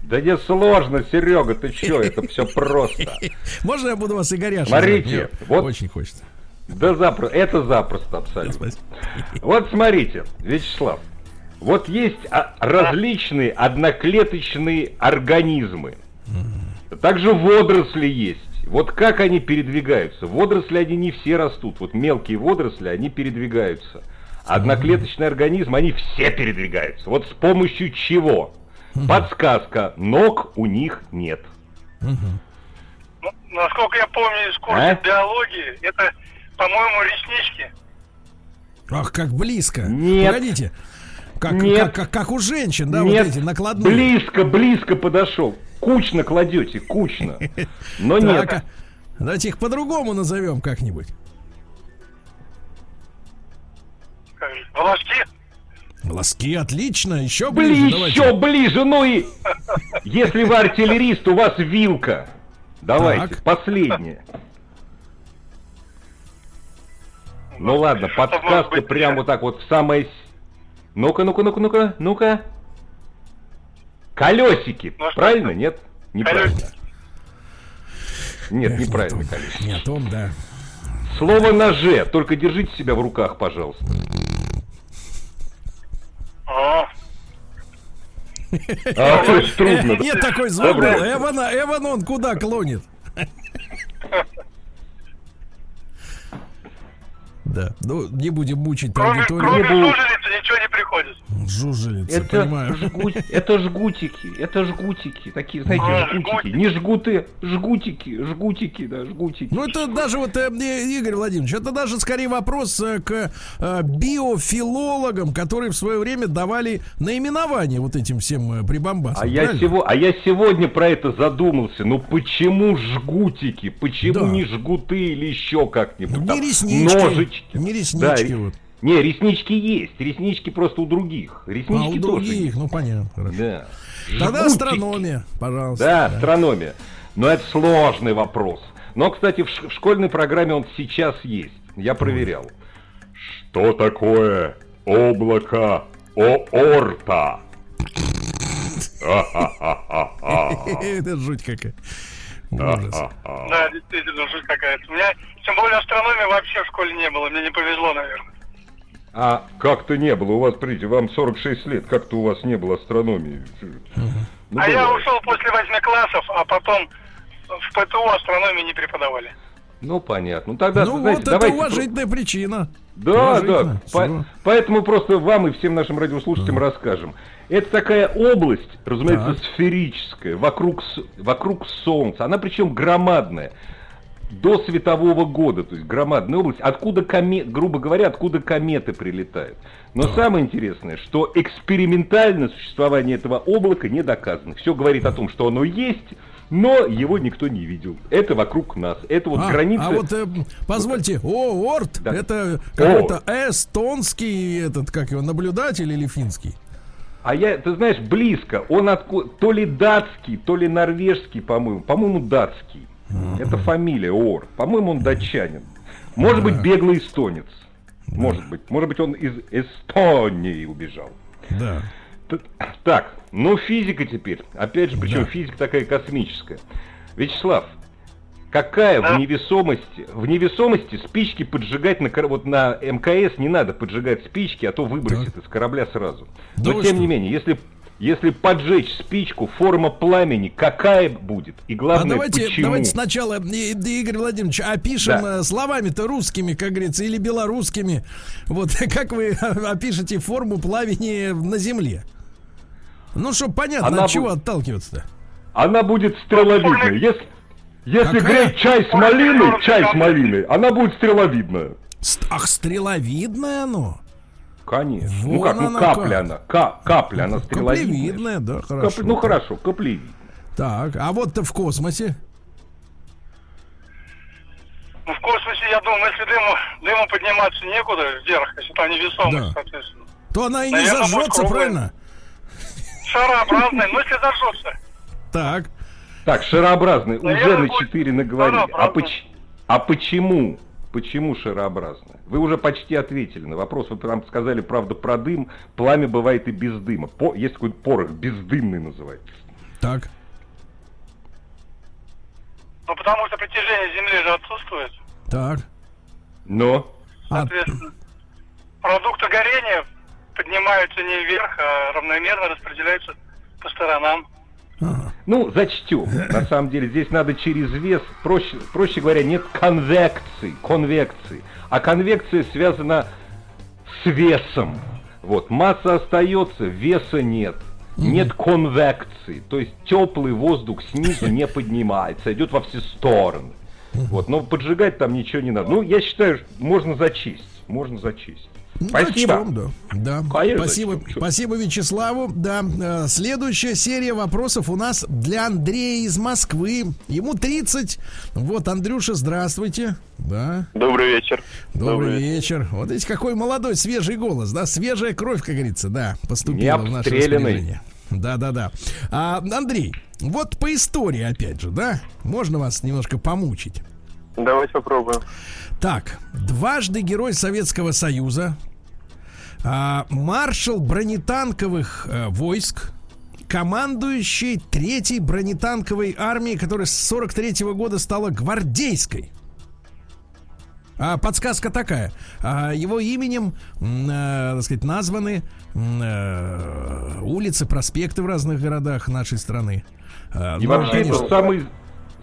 Да 0.04 0.22
не 0.22 0.38
сложно, 0.38 1.04
Серега, 1.12 1.54
ты 1.54 1.72
что, 1.74 2.00
это 2.02 2.26
все 2.28 2.46
просто. 2.46 3.14
Можно 3.64 3.90
я 3.90 3.96
буду 3.98 4.16
вас 4.16 4.32
Игоряш? 4.32 4.70
Смотрите, 4.70 5.30
вот- 5.48 5.66
Очень 5.66 5.90
хочется. 5.90 6.24
Да 6.70 6.96
запросто, 6.96 7.36
это 7.36 7.64
запросто 7.66 8.18
абсолютно. 8.18 8.54
Спасибо. 8.54 8.82
Вот 9.42 9.70
смотрите, 9.70 10.24
Вячеслав, 10.40 11.00
вот 11.60 11.88
есть 11.90 12.18
а, 12.30 12.56
различные 12.60 13.52
одноклеточные 13.52 14.92
организмы. 15.00 15.96
Также 17.02 17.34
водоросли 17.34 18.08
есть. 18.08 18.40
Вот 18.68 18.92
как 18.92 19.20
они 19.20 19.40
передвигаются? 19.40 20.28
Водоросли, 20.28 20.78
они 20.78 20.96
не 20.96 21.12
все 21.12 21.38
растут. 21.38 21.80
Вот 21.80 21.94
мелкие 21.94 22.38
водоросли, 22.38 22.90
они 22.90 23.10
передвигаются. 23.10 24.04
Одноклеточные 24.46 25.28
организмы, 25.28 25.78
они 25.78 25.92
все 25.94 26.32
передвигаются. 26.32 27.10
Вот 27.10 27.26
с 27.28 27.34
помощью 27.34 27.92
чего? 27.92 28.54
Подсказка. 29.08 29.94
Ног 29.98 30.54
у 30.56 30.66
них 30.66 31.02
нет. 31.12 31.42
Ну, 32.02 33.32
насколько 33.52 33.98
я 33.98 34.08
помню 34.08 34.50
из 34.52 34.58
курса 34.60 34.90
А? 34.92 34.96
биологии, 34.96 35.78
это, 35.82 36.12
по-моему, 36.56 37.04
реснички. 37.04 37.72
Ах, 38.90 39.12
как 39.12 39.34
близко. 39.34 39.82
Нет. 39.82 40.28
Погодите. 40.34 40.72
Как, 41.40 41.52
Нет. 41.54 41.80
как, 41.80 41.94
как, 41.96 42.10
как 42.10 42.32
у 42.32 42.40
женщин, 42.40 42.90
да, 42.90 43.02
нет, 43.04 43.28
вот 43.28 43.36
эти 43.36 43.44
накладные. 43.44 43.94
близко, 43.94 44.44
близко 44.44 44.96
подошел. 44.96 45.56
Кучно 45.80 46.24
кладете, 46.24 46.80
кучно. 46.80 47.38
Но 48.00 48.18
нет. 48.18 48.52
а 48.52 48.64
давайте 49.20 49.50
их 49.50 49.58
по-другому 49.58 50.14
назовем 50.14 50.62
как-нибудь. 50.62 51.08
Волоски. 54.74 55.24
Волоски, 56.04 56.56
отлично, 56.56 57.16
еще 57.16 57.52
ближе. 57.52 57.82
Ближе, 57.82 57.98
еще 57.98 58.36
ближе, 58.36 58.86
ну 58.86 59.04
и... 59.04 59.26
Если 60.04 60.44
вы 60.44 60.56
артиллерист, 60.56 61.28
у 61.28 61.36
вас 61.36 61.58
вилка. 61.58 62.28
Давайте, 62.82 63.36
Так. 63.36 63.44
последнее. 63.44 64.24
Ну 67.60 67.76
ладно, 67.78 68.08
подсказка 68.16 68.82
прям 68.82 69.16
вот 69.16 69.26
так 69.26 69.42
вот 69.42 69.62
в 69.62 69.68
самое... 69.68 70.08
Ну-ка, 70.94 71.24
ну-ка, 71.24 71.44
ну-ка, 71.44 71.60
ну-ка, 71.60 71.96
ну-ка. 72.00 72.42
Колесики. 74.18 74.94
Ну, 74.98 75.12
что 75.12 75.22
Правильно? 75.22 75.50
это? 75.50 75.58
Нет? 75.60 75.80
Неправильно. 76.14 76.56
Колесики. 76.56 76.78
Нет, 78.50 78.72
Эх, 78.74 78.80
неправильно, 78.80 79.18
не 79.22 79.24
колесики. 79.26 79.64
Не 79.64 79.74
о 79.74 79.80
том, 79.80 80.10
да. 80.10 80.30
Слово 81.18 81.52
ноже. 81.52 82.06
Только 82.06 82.36
держите 82.36 82.76
себя 82.78 82.96
в 82.96 83.02
руках, 83.02 83.38
пожалуйста. 83.38 83.86
О, 86.48 86.88
А, 88.96 89.22
очень 89.28 89.56
трудно. 89.56 89.92
Нет 90.02 90.20
такой 90.22 90.50
звук. 90.50 90.66
был. 90.68 90.74
Доброе. 90.76 91.14
Эван, 91.16 91.38
Эван 91.38 91.86
он 91.86 92.02
куда 92.04 92.36
клонит? 92.36 92.82
Да, 97.46 97.74
ну 97.82 98.08
не 98.10 98.30
будем 98.30 98.58
мучить 98.60 98.94
кроме, 98.94 99.22
аудиторию. 99.22 99.50
кроме 99.50 99.80
ничего 100.38 100.58
не 100.58 100.67
приходит. 100.90 101.18
Жужелица, 101.48 102.18
Это, 102.18 102.42
понимаю. 102.44 102.76
жгут- 102.76 103.16
это 103.32 103.60
жгутики, 103.60 104.38
это 104.40 104.66
жгутики, 104.66 105.32
такие, 105.32 105.64
знаете, 105.64 105.84
А, 105.86 106.08
жгутики, 106.08 106.30
жгутики. 106.32 106.56
не 106.56 106.70
жгуты, 106.70 107.26
жгутики, 107.42 108.24
жгутики, 108.24 108.88
да, 108.88 109.06
жгутики. 109.06 109.50
Ну, 109.54 109.64
это 109.68 109.88
даже 109.88 110.18
вот, 110.18 110.36
э, 110.36 110.48
Игорь 110.50 111.16
Владимирович, 111.16 111.54
это 111.54 111.72
даже 111.72 112.00
скорее 112.00 112.28
вопрос 112.28 112.80
э, 112.80 113.00
к 113.00 113.32
э, 113.60 113.82
биофилологам, 113.84 115.34
которые 115.34 115.72
в 115.72 115.76
свое 115.76 116.00
время 116.00 116.28
давали 116.28 116.82
наименование 117.00 117.80
вот 117.80 117.96
этим 117.96 118.20
всем 118.20 118.62
э, 118.64 118.68
прибамбасам. 118.68 119.24
А 119.24 119.28
я, 119.28 119.54
сего, 119.58 119.88
а 119.88 119.96
я 119.96 120.14
сегодня 120.26 120.68
про 120.68 120.90
это 120.90 121.12
задумался. 121.12 121.86
Ну 121.86 122.00
почему 122.00 122.78
жгутики? 122.78 123.70
Почему 123.70 124.14
Да. 124.14 124.28
не 124.28 124.46
жгуты 124.46 124.98
или 124.98 125.26
еще 125.26 125.68
как-нибудь? 125.68 126.18
Не 126.18 126.28
там, 126.28 126.42
реснички, 126.42 126.96
Ножички. 126.98 127.58
не 127.58 127.74
реснички 127.74 128.28
Да, 128.32 128.38
вот. 128.38 128.54
Не, 128.82 129.02
реснички 129.02 129.54
есть. 129.54 130.00
Реснички 130.00 130.50
просто 130.52 130.82
у 130.82 130.86
других. 130.86 131.44
Реснички 131.48 131.98
А 131.98 132.00
у 132.00 132.02
тоже 132.02 132.26
других, 132.26 132.34
есть. 132.46 132.56
ну 132.58 132.68
понятно, 132.70 133.10
хорошо. 133.16 133.36
Да. 133.38 133.68
Тогда 134.20 134.40
Жгутики. 134.42 134.48
астрономия, 134.48 135.26
пожалуйста. 135.40 135.86
Да, 135.86 136.06
астрономия. 136.06 136.76
Но 137.16 137.28
это 137.28 137.44
сложный 137.52 138.14
вопрос. 138.14 138.62
Но, 138.94 139.10
кстати, 139.12 139.42
в 139.44 139.50
ш- 139.50 139.68
в 139.68 139.72
школьной 139.74 140.10
программе 140.10 140.54
он 140.54 140.66
сейчас 140.78 141.16
есть. 141.24 141.54
Я 141.76 141.96
проверял. 141.96 142.50
Что 143.50 143.74
такое 143.74 144.56
облако 144.86 145.86
Оорта? 146.16 147.40
Это 150.82 151.16
жуть 151.18 151.44
какая. 151.44 151.74
Да, 152.52 152.76
действительно, 152.78 154.28
жуть 154.30 154.44
какая-то. 154.46 154.84
У 154.90 154.94
меня, 154.94 155.12
тем 155.46 155.56
более, 155.56 155.78
астрономии 155.80 156.32
вообще 156.32 156.64
в 156.64 156.68
школе 156.68 156.94
не 156.94 157.10
было. 157.10 157.30
Мне 157.30 157.42
не 157.44 157.52
повезло, 157.52 157.94
наверное. 157.94 158.34
А 159.20 159.48
как-то 159.58 159.98
не 159.98 160.16
было. 160.16 160.34
У 160.34 160.40
вас, 160.40 160.52
смотрите, 160.54 160.86
вам 160.86 161.10
46 161.10 161.66
лет. 161.66 161.88
Как-то 161.88 162.18
у 162.18 162.22
вас 162.22 162.44
не 162.44 162.56
было 162.56 162.76
астрономии. 162.76 163.42
Ну, 164.52 164.62
а 164.62 164.70
я 164.70 164.84
бывает. 164.84 165.02
ушел 165.02 165.20
после 165.24 165.50
восьми 165.52 165.80
классов, 165.82 166.24
а 166.30 166.46
потом 166.46 166.88
в 167.48 167.74
ПТУ 167.74 168.08
астрономии 168.10 168.62
не 168.62 168.74
преподавали. 168.76 169.34
Ну, 169.82 170.00
понятно. 170.00 170.54
Ну, 170.54 170.60
тогда, 170.60 170.86
Ну 170.86 171.00
знаете, 171.00 171.20
вот 171.22 171.28
это 171.28 171.32
давайте... 171.32 171.58
уважительная 171.58 172.06
причина. 172.08 172.70
Да, 172.96 173.42
да. 173.42 173.78
По- 173.92 174.26
поэтому 174.44 174.84
просто 174.84 175.18
вам 175.18 175.48
и 175.48 175.52
всем 175.54 175.74
нашим 175.74 175.98
радиослушателям 175.98 176.60
расскажем. 176.60 177.16
Это 177.50 177.72
такая 177.72 178.08
область, 178.08 178.70
разумеется, 178.86 179.34
Так. 179.34 179.44
сферическая, 179.56 180.38
вокруг, 180.38 180.84
вокруг 181.18 181.68
Солнца. 181.84 182.24
Она 182.26 182.38
причем 182.38 182.76
громадная. 182.76 183.52
До 184.30 184.60
светового 184.60 185.24
года, 185.24 185.64
то 185.64 185.76
есть 185.76 185.88
громадная 185.88 186.40
область, 186.40 186.60
откуда 186.60 187.02
комет, 187.02 187.50
грубо 187.50 187.80
говоря, 187.80 188.08
откуда 188.08 188.42
кометы 188.42 188.92
прилетают. 188.92 189.58
Но 189.94 190.04
самое 190.14 190.44
интересное, 190.46 190.98
что 190.98 191.32
экспериментально 191.34 192.50
существование 192.50 193.16
этого 193.16 193.38
облака 193.38 193.88
не 193.88 194.04
доказано. 194.04 194.56
Все 194.56 194.76
говорит 194.76 195.06
о 195.06 195.14
том, 195.14 195.30
что 195.30 195.48
оно 195.48 195.64
есть, 195.64 196.14
но 196.50 196.86
его 196.86 197.18
никто 197.18 197.48
не 197.48 197.66
видел. 197.66 197.98
Это 198.10 198.36
вокруг 198.36 198.76
нас. 198.76 198.98
Это 199.10 199.30
вот 199.30 199.42
а, 199.44 199.52
граница. 199.52 199.88
а 199.88 199.92
вот 199.92 200.12
э, 200.12 200.26
позвольте, 200.68 201.20
Оорт, 201.24 202.02
Да. 202.02 202.14
это 202.14 202.60
какой-то 202.76 203.24
эстонский 203.28 204.60
этот, 204.60 204.92
как 204.92 205.12
его, 205.12 205.22
наблюдатель 205.22 205.92
или 205.92 206.08
финский? 206.08 206.54
А 207.24 207.36
я, 207.36 207.58
ты 207.58 207.76
знаешь, 207.76 208.00
близко. 208.00 208.64
Он 208.70 208.88
откуда, 208.88 209.30
то 209.40 209.52
ли 209.52 209.66
датский, 209.66 210.38
то 210.38 210.56
ли 210.56 210.68
норвежский, 210.68 211.42
по-моему. 211.42 211.82
По-моему, 211.82 212.20
датский. 212.20 212.88
Это 213.40 213.58
фамилия 213.58 214.12
Ор. 214.12 214.48
По-моему, 214.56 214.92
он 214.92 215.00
датчанин. 215.00 215.64
Может 216.16 216.44
быть, 216.44 216.62
беглый 216.62 216.98
эстонец. 216.98 217.46
Может 218.08 218.48
быть. 218.50 218.62
Может 218.70 218.90
быть, 218.90 219.00
он 219.00 219.12
из 219.14 219.34
Эстонии 219.52 220.66
убежал. 220.66 221.12
Да. 221.50 221.82
Т- 222.30 222.40
Так, 222.84 223.14
ну 223.32 223.58
физика 223.58 224.06
теперь. 224.06 224.42
Опять 224.54 224.92
же, 224.92 224.98
причем 224.98 225.26
физика 225.26 225.58
такая 225.58 225.86
космическая. 225.86 226.58
Вячеслав, 227.16 227.66
какая 228.52 229.02
в 229.02 229.20
невесомости, 229.20 230.08
в 230.14 230.26
невесомости 230.26 230.98
спички 230.98 231.44
поджигать 231.44 232.00
на, 232.02 232.10
вот 232.28 232.46
на 232.46 232.78
МКС 232.82 233.38
не 233.38 233.50
надо 233.50 233.74
поджигать 233.74 234.26
спички, 234.26 234.66
а 234.66 234.72
то 234.72 234.86
выбросит 234.86 235.38
из 235.38 235.44
корабля 235.48 235.86
сразу. 235.88 236.28
Да 236.58 236.74
Но 236.74 236.82
тем 236.82 236.92
что? 236.94 236.96
не 237.02 237.08
менее, 237.08 237.32
если 237.32 237.58
если 238.00 238.30
поджечь 238.30 238.94
спичку, 239.00 239.50
форма 239.58 239.90
пламени 239.90 240.50
какая 240.50 241.10
будет? 241.10 241.56
И 241.68 241.76
главное, 241.76 242.06
а 242.06 242.10
давайте, 242.10 242.42
почему? 242.46 242.66
давайте 242.68 242.90
сначала, 242.92 243.42
И- 243.44 243.74
И- 243.74 244.02
Игорь 244.02 244.18
Владимирович, 244.18 244.60
опишем 244.62 245.22
Да. 245.22 245.38
э, 245.40 245.44
словами-то 245.44 246.08
русскими, 246.08 246.54
как 246.54 246.72
говорится, 246.72 247.04
или 247.04 247.18
белорусскими. 247.18 248.04
Вот 248.48 248.70
как 248.94 249.12
вы 249.12 249.32
опишете 249.66 250.20
форму 250.20 250.60
пламени 250.60 251.32
на 251.32 251.58
Земле? 251.58 252.04
Ну, 253.16 253.34
чтобы 253.34 253.54
понятно, 253.56 253.88
Она 253.88 254.04
от 254.06 254.12
чего 254.12 254.30
будет- 254.30 254.40
отталкиваться-то. 254.44 255.04
Она 255.54 255.82
будет 255.82 256.16
стреловидной. 256.26 257.00
Если, 257.00 257.24
если 257.86 258.20
Какая? 258.20 258.46
греть 258.46 258.58
чай 258.58 258.88
с 258.88 258.94
малиной, 258.94 259.60
чай 259.64 259.84
с 259.90 259.94
малиной, 259.96 260.44
она 260.44 260.72
будет 260.72 260.94
стреловидная. 260.96 261.72
Ст- 262.00 262.28
Ах, 262.30 262.48
стреловидное 262.48 263.64
оно. 263.64 264.00
Конечно. 264.68 265.16
ну 265.24 265.38
Вон 265.40 265.42
как, 265.48 265.56
ну 265.62 265.68
она 265.68 265.80
капля 265.80 266.10
как. 266.10 266.20
она, 266.26 266.38
ка- 266.48 266.80
капля, 266.84 267.24
она 267.24 267.40
стреловидная. 267.40 267.86
Каплевидное, 267.88 268.40
да, 268.40 268.54
Кап- 268.56 268.68
хорошо. 268.68 269.02
ну 269.04 269.16
хорошо, 269.16 269.56
каплевидная. 269.56 270.14
Так, 270.58 270.96
а 270.98 271.12
вот 271.14 271.38
в 271.38 271.54
космосе. 271.54 272.16
Ну, 275.06 275.14
в 275.14 275.20
космосе, 275.22 275.62
я 275.72 275.80
думаю, 275.82 276.12
если 276.12 276.26
дыму, 276.26 276.56
дыму 276.84 277.08
подниматься 277.10 277.66
некуда 277.66 278.04
вверх, 278.26 278.54
если 278.58 278.74
там 278.74 278.90
невесомость, 278.90 279.38
Да. 279.48 279.52
соответственно. 279.54 280.06
То 280.34 280.46
она 280.48 280.66
и 280.66 280.70
не 280.70 280.76
Наверное, 280.76 281.02
будет 281.04 281.12
зажжется, 281.12 281.44
правильно? 281.46 281.94
Шарообразный, 283.06 283.88
ну, 283.94 284.00
если 284.00 284.20
зажжется. 284.20 284.78
Так. 285.32 285.70
Так, 286.26 286.44
шарообразная, 286.44 287.20
уже 287.20 287.58
на 287.58 287.58
будет 287.68 287.80
4 287.80 288.12
наговорили. 288.12 288.58
А, 288.58 288.62
шарообразная. 288.68 288.94
поч- 288.94 289.24
а 289.68 289.80
почему? 289.80 290.60
Почему 290.98 291.36
шарообразная? 291.36 292.20
Вы 292.26 292.40
уже 292.40 292.58
почти 292.58 292.96
ответили 292.96 293.46
на 293.46 293.56
вопрос. 293.56 293.88
Вы 293.92 293.98
прям 293.98 294.26
сказали, 294.26 294.62
правда, 294.62 294.96
про 294.96 295.16
дым. 295.18 295.48
Пламя 295.76 296.08
бывает 296.08 296.48
и 296.48 296.52
без 296.52 296.74
дыма. 296.80 297.06
По- 297.06 297.36
есть 297.36 297.54
такой 297.54 297.72
порох, 297.72 298.10
бездымный 298.10 298.80
называется. 298.80 299.28
Так. 299.80 300.10
Ну, 302.88 302.96
потому 302.96 303.28
что 303.28 303.38
притяжение 303.38 303.96
Земли 303.96 304.24
же 304.24 304.34
отсутствует. 304.34 304.92
Так. 305.30 305.60
Но 306.46 306.92
А, 307.30 307.42
Соответственно, 307.42 307.94
продукты 308.82 309.28
горения 309.30 309.86
поднимаются 310.36 311.00
не 311.04 311.26
вверх, 311.26 311.60
а 311.60 311.92
равномерно 311.94 312.48
распределяются 312.50 313.14
по 313.62 313.70
сторонам. 313.70 314.28
Ага. 314.80 315.14
Ну, 315.26 315.52
зачтем. 315.52 316.06
На 316.30 316.46
самом 316.46 316.70
деле 316.70 316.88
здесь 316.88 317.10
надо 317.10 317.34
через 317.34 317.72
вес, 317.72 318.02
проще, 318.24 318.58
проще 318.74 319.02
говоря, 319.02 319.24
нет 319.24 319.44
конвекции, 319.54 320.56
конвекции. 320.62 321.42
А 321.70 321.80
конвекция 321.80 322.44
связана 322.52 323.08
с 324.04 324.06
весом. 324.06 324.80
Вот, 325.22 325.50
масса 325.50 325.96
остается, 325.96 326.66
веса 326.66 327.22
нет. 327.22 327.56
Нет 327.98 328.32
конвекции, 328.34 329.42
то 329.50 329.60
есть 329.60 329.72
теплый 329.84 330.32
воздух 330.32 330.84
снизу 330.84 331.28
не 331.28 331.48
поднимается, 331.48 332.32
идет 332.32 332.52
во 332.52 332.62
все 332.62 332.80
стороны. 332.80 333.54
Вот, 333.94 334.30
но 334.30 334.42
поджигать 334.42 335.00
там 335.00 335.14
ничего 335.14 335.42
не 335.42 335.50
надо. 335.50 335.70
Ну, 335.70 335.82
я 335.82 336.00
считаю, 336.00 336.40
можно 336.60 336.96
зачесть, 336.96 337.44
можно 337.68 337.98
зачесть. 337.98 338.50
Ну, 338.80 338.90
Спасибо. 338.90 339.34
зачтем, 339.34 339.54
да. 339.54 339.72
Да. 339.94 340.24
Конечно, 340.32 340.66
Спасибо, 340.66 341.02
спасибо 341.10 341.56
Вячеславу. 341.56 342.32
Да. 342.34 342.64
э, 342.64 343.08
Следующая 343.08 343.76
серия 343.76 344.14
вопросов 344.14 344.70
у 344.70 344.76
нас 344.76 345.06
для 345.08 345.48
Андрея 345.48 346.06
из 346.06 346.18
Москвы. 346.18 346.94
Ему 347.08 347.34
30. 347.34 348.00
Вот, 348.36 348.68
Андрюша, 348.68 349.16
здравствуйте. 349.16 349.96
Да. 350.20 350.68
Добрый 350.74 351.16
вечер. 351.16 351.44
Добрый 351.74 352.20
вечер. 352.20 352.68
Вот 352.72 352.90
видите, 352.90 353.08
какой 353.08 353.34
молодой, 353.36 353.76
свежий 353.76 354.16
голос, 354.18 354.52
да, 354.52 354.66
свежая 354.66 355.14
кровь, 355.14 355.42
как 355.42 355.56
говорится, 355.56 355.90
да, 355.90 356.16
поступила 356.28 356.78
в 356.78 356.86
наше 356.90 357.10
распоряжение. 357.10 357.82
Да, 358.10 358.38
да, 358.38 358.52
да. 358.52 358.72
А, 359.12 359.38
Андрей, 359.52 359.94
вот 360.22 360.58
по 360.58 360.74
истории, 360.74 361.24
опять 361.24 361.62
же, 361.62 361.72
да, 361.72 362.02
можно 362.24 362.58
вас 362.60 362.84
немножко 362.84 363.18
помучить. 363.18 363.82
Давайте 364.36 364.74
попробуем. 364.74 365.22
Так, 365.82 366.18
дважды 366.34 367.02
герой 367.02 367.34
Советского 367.34 367.92
Союза, 367.92 368.58
а, 369.64 370.06
маршал 370.10 370.80
бронетанковых 370.80 372.08
э, 372.10 372.28
войск, 372.30 372.92
командующий 373.48 374.60
третьей 374.60 375.20
бронетанковой 375.20 376.16
армией, 376.18 376.58
которая 376.58 376.86
с 376.86 376.96
43 377.08 377.66
года 377.74 377.98
стала 378.00 378.30
гвардейской. 378.30 379.32
А 381.00 381.18
подсказка 381.18 381.70
такая. 381.70 382.12
А, 382.42 382.74
его 382.74 383.00
именем, 383.00 383.54
э, 383.80 384.54
так 384.56 384.64
сказать, 384.64 384.84
названы 384.84 385.44
э, 385.76 387.20
улицы, 387.22 387.66
проспекты 387.66 388.24
в 388.24 388.26
разных 388.26 388.60
городах 388.60 389.08
нашей 389.08 389.38
страны. 389.38 389.86
А, 390.34 390.58
И 390.58 390.66
ну, 390.66 390.70
вообще 390.70 390.92
конечно, 390.92 391.14
это 391.14 391.30
самый, 391.30 391.66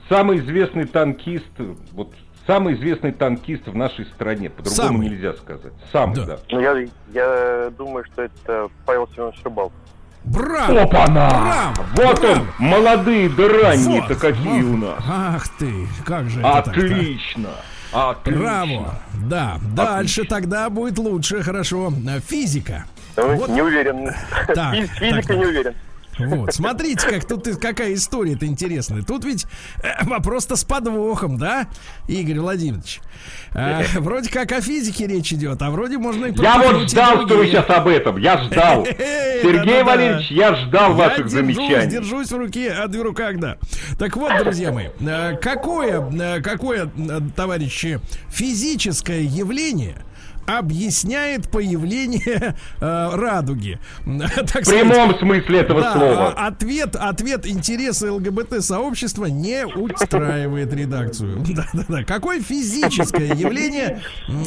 самый 0.09 0.39
известный 0.41 0.87
танкист 0.87 1.47
вот 1.93 2.15
Самый 2.47 2.75
известный 2.75 3.13
танкист 3.13 3.67
в 3.67 3.75
нашей 3.75 4.05
стране, 4.07 4.51
по-другому 4.51 4.89
Самый. 4.89 5.09
нельзя 5.09 5.33
сказать. 5.35 5.73
Самый, 5.91 6.15
Да. 6.17 6.25
да. 6.27 6.39
Ну, 6.51 6.61
я, 6.61 6.87
я 7.15 7.71
думаю, 7.71 8.05
что 8.13 8.23
это 8.23 8.69
Павел 8.85 9.09
Семенович 9.15 9.41
Рыбалов. 9.45 9.73
Браво! 10.25 10.83
Опа-на! 10.83 11.29
Браво! 11.31 11.75
Вот 11.97 12.21
Браво! 12.21 12.33
он, 12.35 12.47
молодые 12.59 13.29
да 13.31 13.49
ранние-то 13.49 14.09
Вот, 14.15 14.19
какие 14.19 14.63
вот. 14.63 14.75
у 14.75 14.77
нас. 14.77 15.05
Ах 15.09 15.49
ты, 15.59 15.73
как 16.05 16.29
же 16.29 16.41
это 16.41 16.53
так-то? 16.53 16.71
Отлично! 16.71 17.49
Отлично! 17.93 18.41
Браво! 18.43 18.95
Да, 19.27 19.57
дальше 19.75 20.25
тогда 20.25 20.69
будет 20.69 20.99
лучше, 20.99 21.43
хорошо. 21.43 21.93
Физика. 22.27 22.85
Ну, 23.17 23.37
Вот. 23.37 23.49
Не 23.51 23.63
уверен. 23.63 24.11
Так, 24.55 24.75
Физ- 24.75 24.89
так, 24.89 24.99
Физика 24.99 25.29
так. 25.29 25.37
не 25.37 25.45
уверен. 25.47 25.75
Вот, 26.19 26.55
смотрите, 26.55 27.07
как 27.09 27.27
тут 27.27 27.47
какая 27.59 27.95
история-то 27.95 28.47
интересная. 28.47 29.03
Тут 29.03 29.25
ведь 29.25 29.47
э, 29.83 30.05
вопрос-то 30.05 30.57
с 30.57 30.65
подвохом, 30.65 31.39
да, 31.39 31.67
Игорь 32.07 32.39
Владимирович? 32.39 33.01
А, 33.53 33.83
вроде 33.97 34.31
как 34.31 34.53
о 34.53 34.61
физике 34.61 35.07
речь 35.07 35.33
идет, 35.33 35.61
а 35.63 35.71
вроде 35.71 35.99
можно 35.99 36.27
и 36.27 36.35
Я 36.41 36.59
вот 36.59 36.89
ждал, 36.89 37.27
что 37.27 37.37
вы 37.39 37.47
сейчас 37.47 37.69
об 37.71 37.89
этом. 37.89 38.17
Я 38.17 38.39
ждал. 38.45 38.85
Э, 38.85 39.41
Сергей 39.43 39.59
да-да-да. 39.59 39.85
Валерьевич, 39.85 40.31
я 40.31 40.55
ждал 40.55 40.91
Я 40.91 40.97
ваших 40.97 41.27
держусь, 41.27 41.33
замечаний. 41.33 41.91
держусь 41.91 42.31
в 42.31 42.37
руке, 42.37 42.73
а 42.73 42.87
в 42.87 43.03
руках, 43.03 43.39
да. 43.39 43.59
Так 43.99 44.17
вот, 44.17 44.33
друзья 44.39 44.73
мои, 44.73 44.89
э, 45.01 45.37
какое, 45.41 46.01
э, 46.01 46.41
какое, 46.41 46.91
э, 46.97 47.21
товарищи, 47.35 48.01
физическое 48.31 49.23
явление 49.23 49.97
объясняет 50.47 51.51
появление 51.51 52.55
э, 52.81 53.11
радуги? 53.15 53.79
Так 54.53 54.65
В 54.65 54.69
прямом 54.71 55.19
смысле 55.19 55.61
этого 55.61 55.81
да, 55.81 55.93
слова. 55.93 56.35
а- 56.37 56.47
ответ, 56.49 56.97
ответ 56.97 57.47
интересы 57.47 58.11
ЛГБТ-сообщества 58.11 59.27
не 59.27 59.67
устраивает 59.67 60.73
редакцию. 60.73 61.39
Да-да-да. 61.55 62.05
Какое 62.05 62.41
физическое 62.41 63.27
явление 63.35 64.03